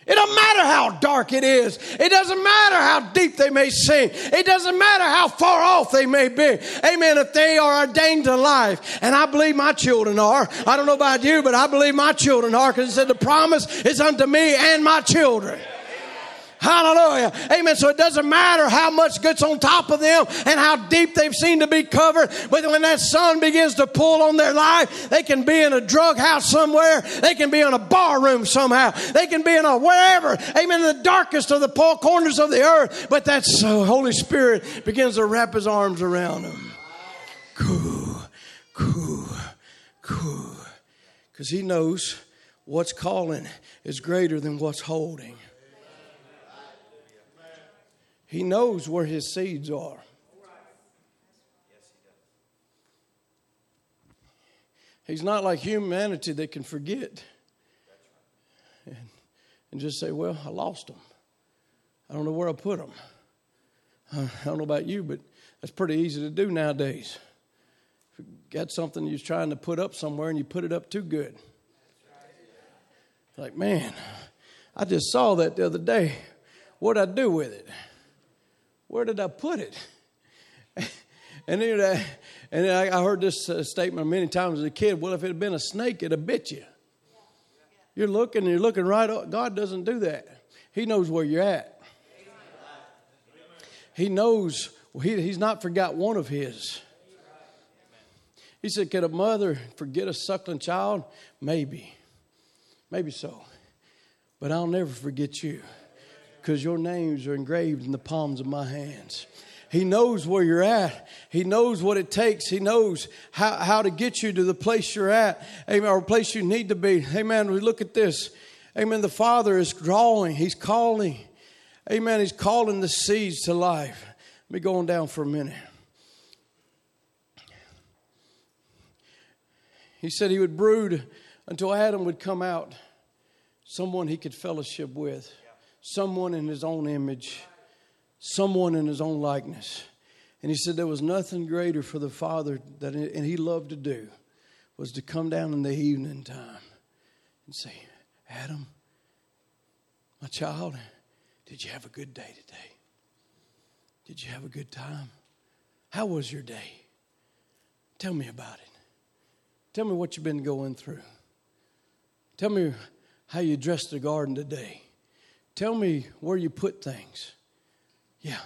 [0.08, 1.78] It doesn't matter how dark it is.
[2.00, 4.14] It doesn't matter how deep they may sink.
[4.16, 6.58] It doesn't matter how far off they may be.
[6.86, 7.18] Amen.
[7.18, 10.48] If they are ordained to life, and I believe my children are.
[10.66, 13.16] I don't know about you, but I believe my children are because it said the
[13.16, 15.60] promise is unto me and my children.
[16.60, 17.32] Hallelujah.
[17.52, 17.76] Amen.
[17.76, 21.34] So it doesn't matter how much gets on top of them and how deep they've
[21.34, 22.30] seemed to be covered.
[22.50, 25.82] But when that sun begins to pull on their life, they can be in a
[25.82, 27.02] drug house somewhere.
[27.02, 28.92] They can be in a bar room somehow.
[28.92, 30.38] They can be in a wherever.
[30.58, 30.82] Amen.
[30.82, 33.08] In the darkest of the poor corners of the earth.
[33.10, 36.72] But that so uh, Holy Spirit begins to wrap his arms around them.
[37.56, 38.22] Cool,
[38.74, 39.28] cool,
[40.02, 40.56] cool.
[41.32, 42.20] Because he knows
[42.66, 43.48] what's calling
[43.84, 45.38] is greater than what's holding.
[48.28, 49.98] He knows where his seeds are.
[55.06, 57.24] He's not like humanity that can forget
[58.86, 58.98] and,
[59.72, 60.98] and just say, Well, I lost them.
[62.10, 62.92] I don't know where I put them.
[64.14, 65.20] I don't know about you, but
[65.62, 67.18] that's pretty easy to do nowadays.
[68.14, 70.90] If you got something you're trying to put up somewhere and you put it up
[70.90, 71.38] too good.
[73.38, 73.94] Like, man,
[74.76, 76.16] I just saw that the other day.
[76.80, 77.68] What'd I do with it?
[78.88, 79.78] Where did I put it?
[81.48, 82.00] and then, uh,
[82.52, 85.02] and I heard this uh, statement many times as a kid.
[85.02, 86.64] Well, if it had been a snake, it'd have bit you.
[87.96, 89.30] You're looking, you're looking right up.
[89.30, 90.44] God doesn't do that.
[90.72, 91.82] He knows where you're at.
[93.96, 94.70] He knows.
[95.02, 96.82] He, he's not forgot one of his.
[98.62, 101.04] He said, "Could a mother forget a suckling child?
[101.42, 101.96] Maybe,
[102.92, 103.42] maybe so,
[104.40, 105.64] but I'll never forget you."
[106.48, 109.28] Because your names are engraved in the palms of my hands.
[109.70, 111.06] He knows where you're at.
[111.30, 112.48] He knows what it takes.
[112.48, 116.34] He knows how, how to get you to the place you're at, amen, or place
[116.36, 117.06] you need to be.
[117.14, 117.52] Amen.
[117.52, 118.30] We look at this.
[118.78, 119.02] Amen.
[119.02, 121.20] The Father is drawing, He's calling.
[121.92, 122.22] Amen.
[122.22, 124.06] He's calling the seeds to life.
[124.50, 125.54] Let me go on down for a minute.
[130.00, 131.06] He said he would brood
[131.46, 132.74] until Adam would come out,
[133.66, 135.30] someone he could fellowship with
[135.90, 137.40] someone in his own image,
[138.20, 139.86] someone in his own likeness.
[140.44, 143.76] And he said there was nothing greater for the Father that and he loved to
[143.78, 144.10] do
[144.76, 146.62] was to come down in the evening time
[147.46, 147.72] and say,
[148.30, 148.68] Adam,
[150.22, 150.76] my child,
[151.46, 152.72] did you have a good day today?
[154.06, 155.10] Did you have a good time?
[155.90, 156.82] How was your day?
[157.98, 158.70] Tell me about it.
[159.74, 161.02] Tell me what you've been going through.
[162.36, 162.74] Tell me
[163.28, 164.82] how you dressed the garden today.
[165.58, 167.32] Tell me where you put things.
[168.22, 168.38] Yeah,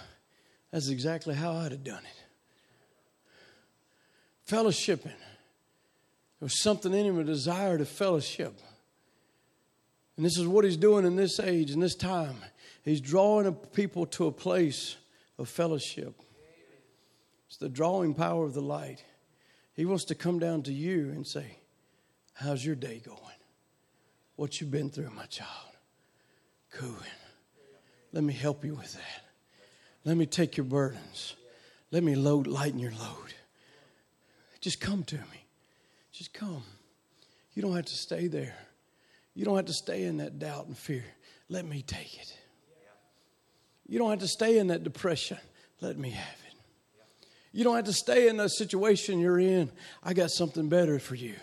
[0.70, 2.24] that's exactly how I'd have done it.
[4.50, 5.02] Fellowshipping.
[5.02, 5.12] There
[6.40, 8.58] was something in him, a desire to fellowship.
[10.16, 12.36] And this is what he's doing in this age, in this time.
[12.82, 14.96] He's drawing people to a place
[15.38, 16.18] of fellowship.
[17.46, 19.04] It's the drawing power of the light.
[19.74, 21.58] He wants to come down to you and say,
[22.32, 23.18] How's your day going?
[24.36, 25.71] What you been through, my child?
[26.72, 26.94] Cooing.
[28.12, 29.24] Let me help you with that.
[30.04, 31.36] Let me take your burdens.
[31.90, 33.34] Let me load, lighten your load.
[34.60, 35.46] Just come to me.
[36.12, 36.62] Just come.
[37.54, 38.56] You don't have to stay there.
[39.34, 41.04] You don't have to stay in that doubt and fear.
[41.48, 42.36] Let me take it.
[43.86, 45.38] You don't have to stay in that depression.
[45.80, 47.26] Let me have it.
[47.52, 49.70] You don't have to stay in the situation you're in.
[50.02, 51.34] I got something better for you.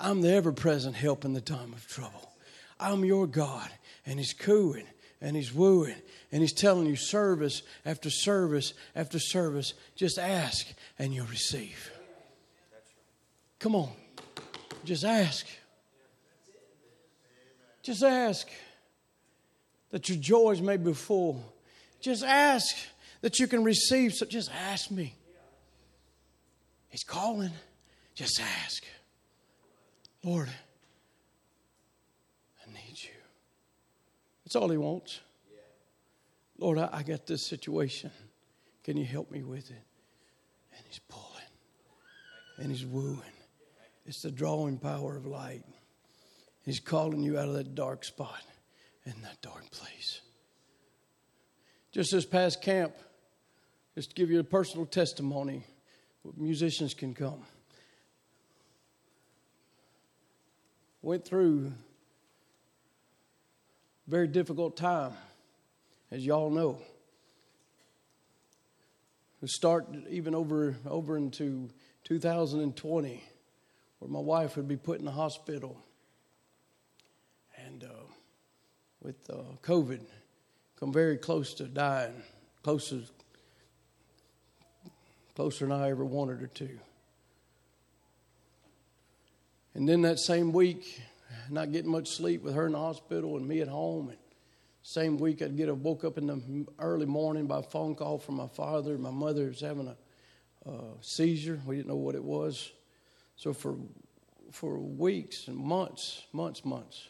[0.00, 2.32] I'm the ever present help in the time of trouble.
[2.80, 3.68] I'm your God,
[4.08, 4.86] and He's cooing
[5.20, 5.94] and He's wooing
[6.32, 9.74] and He's telling you service after service after service.
[9.94, 10.66] Just ask
[10.98, 11.92] and you'll receive.
[13.60, 13.90] Come on,
[14.84, 15.46] just ask.
[17.82, 18.48] Just ask
[19.90, 21.42] that your joys may be full.
[22.00, 22.76] Just ask
[23.20, 24.14] that you can receive.
[24.14, 25.14] So just ask me.
[26.88, 27.50] He's calling.
[28.14, 28.84] Just ask.
[30.22, 30.48] Lord,
[32.62, 33.10] I need you.
[34.48, 35.20] That's all he wants.
[36.56, 38.10] Lord, I, I got this situation.
[38.82, 39.84] Can you help me with it?
[40.74, 41.26] And he's pulling
[42.56, 43.20] and he's wooing.
[44.06, 45.64] It's the drawing power of light.
[46.64, 48.40] He's calling you out of that dark spot
[49.04, 50.22] in that dark place.
[51.92, 52.94] Just this past camp,
[53.96, 55.62] just to give you a personal testimony,
[56.38, 57.44] musicians can come.
[61.02, 61.74] Went through
[64.08, 65.12] very difficult time,
[66.10, 66.80] as y'all know.
[69.42, 71.68] We start even over over into
[72.04, 73.24] 2020,
[73.98, 75.78] where my wife would be put in the hospital
[77.66, 77.88] and uh,
[79.02, 80.00] with uh, COVID,
[80.80, 82.22] come very close to dying,
[82.62, 83.00] closer,
[85.36, 86.68] closer than I ever wanted her to.
[89.74, 91.02] And then that same week,
[91.50, 94.10] not getting much sleep with her in the hospital and me at home.
[94.10, 94.18] And
[94.82, 98.18] same week, I'd get a woke up in the early morning by a phone call
[98.18, 98.96] from my father.
[98.98, 101.60] My mother was having a uh, seizure.
[101.66, 102.70] We didn't know what it was.
[103.36, 103.76] So for
[104.50, 107.08] for weeks and months, months, months,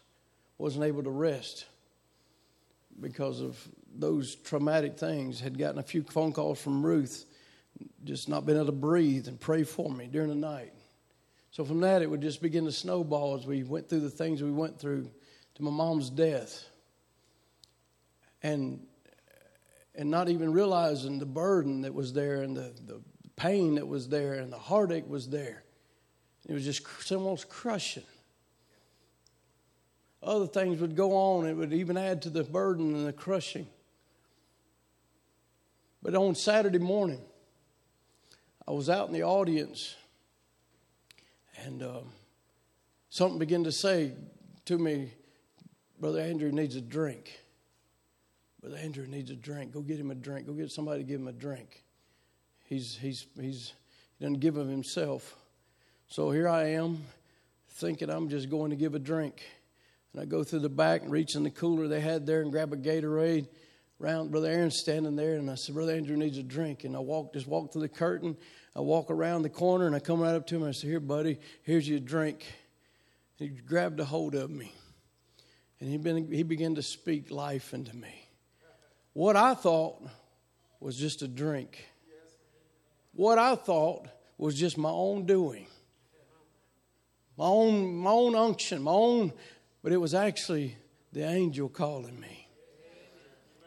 [0.59, 1.67] wasn't able to rest
[3.01, 3.57] because of
[3.97, 5.41] those traumatic things.
[5.41, 7.25] Had gotten a few phone calls from Ruth,
[8.05, 10.73] just not been able to breathe and pray for me during the night.
[11.59, 14.41] So from that, it would just begin to snowball as we went through the things
[14.41, 15.11] we went through
[15.57, 16.65] to my mom's death.
[18.45, 18.87] And
[19.97, 23.03] and not even realizing the burden that was there and the, the
[23.35, 25.65] pain that was there and the heartache was there.
[26.49, 28.05] It was just almost crushing
[30.23, 31.45] other things would go on.
[31.47, 33.67] It would even add to the burden and the crushing.
[36.03, 37.21] But on Saturday morning,
[38.67, 39.97] I was out in the audience,
[41.65, 42.01] and uh,
[43.11, 44.13] something began to say
[44.67, 45.11] to me,
[46.01, 47.41] Brother Andrew needs a drink.
[48.61, 49.73] Brother Andrew needs a drink.
[49.73, 50.47] Go get him a drink.
[50.47, 51.85] Go get somebody to give him a drink.
[52.65, 53.73] He's, he's, he's,
[54.19, 55.37] he doesn't give of himself.
[56.09, 57.05] So here I am,
[57.71, 59.43] thinking I'm just going to give a drink.
[60.13, 62.51] And I go through the back and reach in the cooler they had there and
[62.51, 63.49] grab a Gatorade.
[64.01, 66.85] Round Brother Aaron's standing there, and I said, Brother Andrew needs a drink.
[66.85, 68.37] And I walk, just walk through the curtain.
[68.79, 70.63] I walk around the corner, and I come right up to him.
[70.63, 72.47] And I said, Here, buddy, here's your drink.
[73.35, 74.73] He grabbed a hold of me,
[75.81, 78.15] and he, been, he began to speak life into me.
[79.15, 80.01] What I thought
[80.79, 81.89] was just a drink.
[83.15, 84.07] What I thought
[84.39, 85.67] was just my own doing,
[87.37, 89.33] my own, my own unction, my own
[89.83, 90.77] but it was actually
[91.13, 92.49] the angel calling me.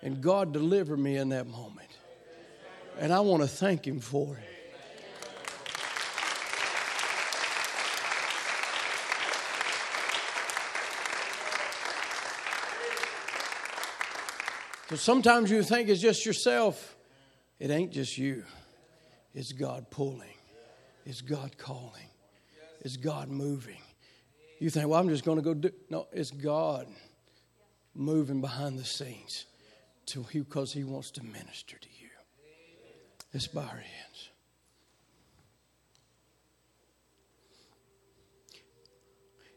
[0.01, 1.89] And God delivered me in that moment.
[2.97, 4.60] And I want to thank Him for it.
[14.91, 16.97] But sometimes you think it's just yourself.
[17.61, 18.43] It ain't just you,
[19.33, 20.35] it's God pulling,
[21.05, 22.09] it's God calling,
[22.81, 23.77] it's God moving.
[24.59, 25.71] You think, well, I'm just going to go do.
[25.89, 26.87] No, it's God
[27.95, 29.45] moving behind the scenes
[30.07, 32.09] to because He wants to minister to you.
[33.33, 34.29] Let's bow our hands.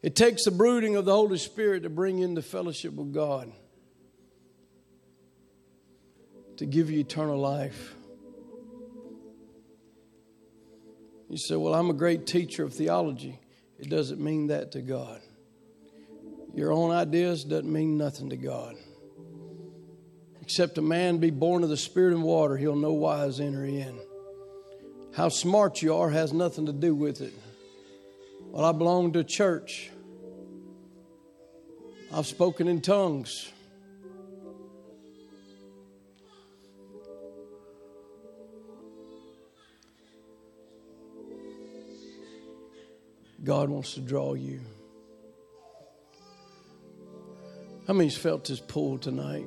[0.01, 3.51] It takes the brooding of the Holy Spirit to bring you into fellowship with God,
[6.59, 7.95] to give you eternal life.
[11.29, 13.39] You say, Well, I'm a great teacher of theology.
[13.79, 15.21] It doesn't mean that to God.
[16.55, 18.77] Your own ideas doesn't mean nothing to God.
[20.41, 23.99] Except a man be born of the Spirit and water, he'll no wise enter in.
[25.15, 27.33] How smart you are has nothing to do with it.
[28.43, 29.91] Well, I belong to a church.
[32.13, 33.51] I've spoken in tongues.
[43.45, 44.61] God wants to draw you.
[47.86, 49.45] How many's felt his pull tonight?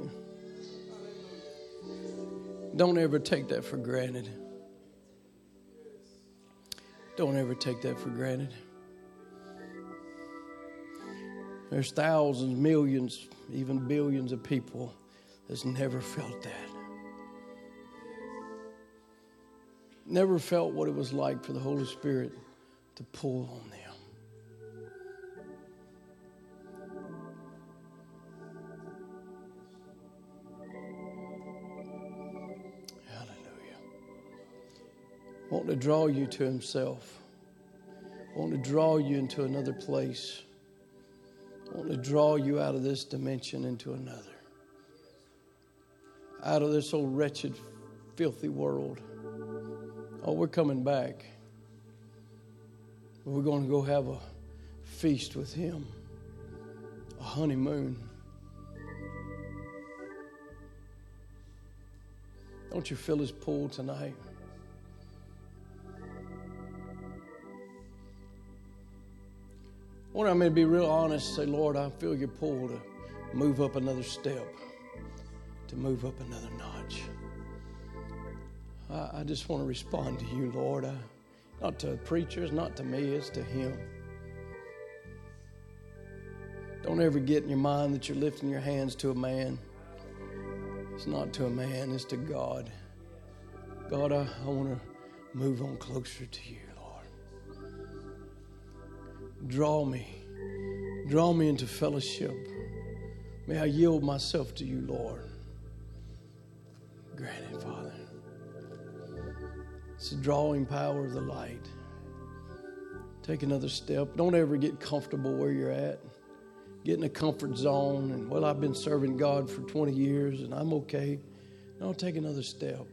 [2.75, 4.29] Don't ever take that for granted.
[7.15, 8.53] Don't ever take that for granted.
[11.71, 14.93] There's thousands, millions, even billions of people
[15.49, 16.69] that's never felt that.
[20.05, 22.31] Never felt what it was like for the Holy Spirit
[22.95, 23.66] to pull on
[35.49, 37.19] want to draw you to Himself,
[38.35, 40.43] want to draw you into another place,
[41.71, 44.35] want to draw you out of this dimension into another,
[46.43, 47.55] out of this old wretched,
[48.15, 49.01] filthy world.
[50.23, 51.25] Oh, we're coming back.
[53.23, 54.19] We're going to go have a
[54.83, 55.85] feast with Him,
[57.19, 57.97] a honeymoon.
[62.71, 64.15] Don't you feel His pull tonight?
[70.17, 72.81] I want to be real honest say, Lord, I feel your pull to
[73.33, 74.47] move up another step,
[75.67, 77.03] to move up another notch.
[78.89, 80.85] I, I just want to respond to you, Lord.
[80.85, 80.95] I,
[81.61, 83.77] not to preachers, not to me, it's to Him.
[86.81, 89.59] Don't ever get in your mind that you're lifting your hands to a man.
[90.95, 92.71] It's not to a man, it's to God.
[93.87, 96.66] God, I, I want to move on closer to you.
[99.45, 100.07] Draw me.
[101.07, 102.35] Draw me into fellowship.
[103.45, 105.29] May I yield myself to you, Lord.
[107.15, 107.93] Grant it, Father.
[109.95, 111.65] It's the drawing power of the light.
[113.23, 114.15] Take another step.
[114.15, 115.99] Don't ever get comfortable where you're at.
[116.83, 120.53] Get in a comfort zone and, well, I've been serving God for 20 years and
[120.53, 121.19] I'm okay.
[121.79, 122.85] No, take another step.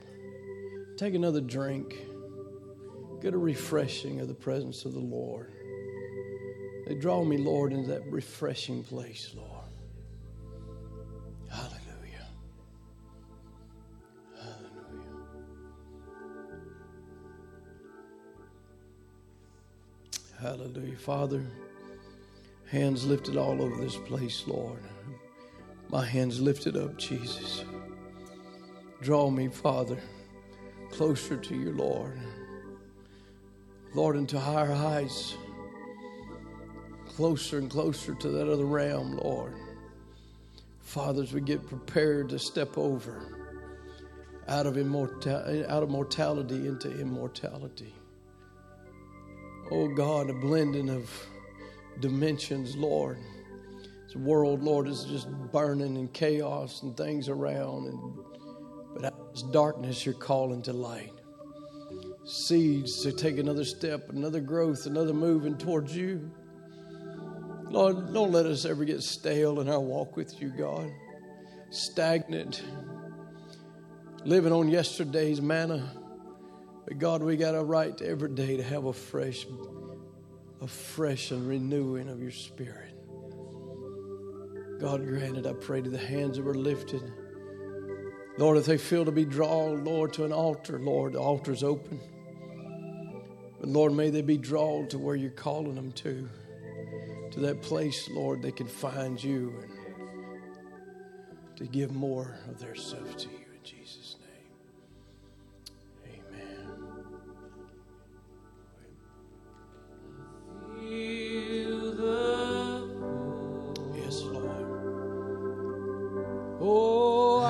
[0.97, 1.97] Take another drink.
[3.21, 5.54] Get a refreshing of the presence of the Lord.
[6.87, 9.51] They draw me, Lord, into that refreshing place, Lord.
[11.51, 12.29] Hallelujah.
[14.39, 15.09] Hallelujah.
[20.39, 20.97] Hallelujah.
[20.97, 21.43] Father,
[22.71, 24.83] hands lifted all over this place, Lord.
[25.89, 27.65] My hands lifted up, Jesus.
[29.01, 29.99] Draw me, Father,
[30.91, 32.19] closer to you, Lord.
[33.95, 35.37] Lord, into higher heights
[37.17, 39.55] closer and closer to that other realm, Lord.
[40.81, 43.45] Fathers, we get prepared to step over
[44.49, 47.95] out of, immorta- out of mortality into immortality.
[49.71, 51.11] Oh God, a blending of
[52.01, 53.19] dimensions, Lord.
[54.07, 58.25] This world, Lord, is just burning and chaos and things around, and
[58.95, 61.13] but of darkness, you're calling to light.
[62.25, 66.31] Seeds to take another step, another growth, another moving towards you.
[67.75, 70.93] Lord, don't let us ever get stale in our walk with you, God.
[71.71, 72.63] Stagnant,
[74.25, 75.91] living on yesterday's manna.
[76.87, 79.45] But God, we got a right to every day to have a fresh,
[80.61, 82.95] a fresh and renewing of your spirit.
[84.79, 87.03] God, granted, I pray to the hands that were lifted.
[88.39, 91.99] Lord, if they feel to be drawn, Lord, to an altar, Lord, the altar's open.
[93.59, 96.29] But Lord, may they be drawn to where you're calling them to
[97.35, 99.53] to that place, Lord, they can find you.
[99.61, 99.71] And
[101.57, 104.31] to give more of their self to you in Jesus' name.
[106.31, 106.69] Amen.
[113.97, 114.67] Yes, Lord.
[116.61, 117.44] Oh,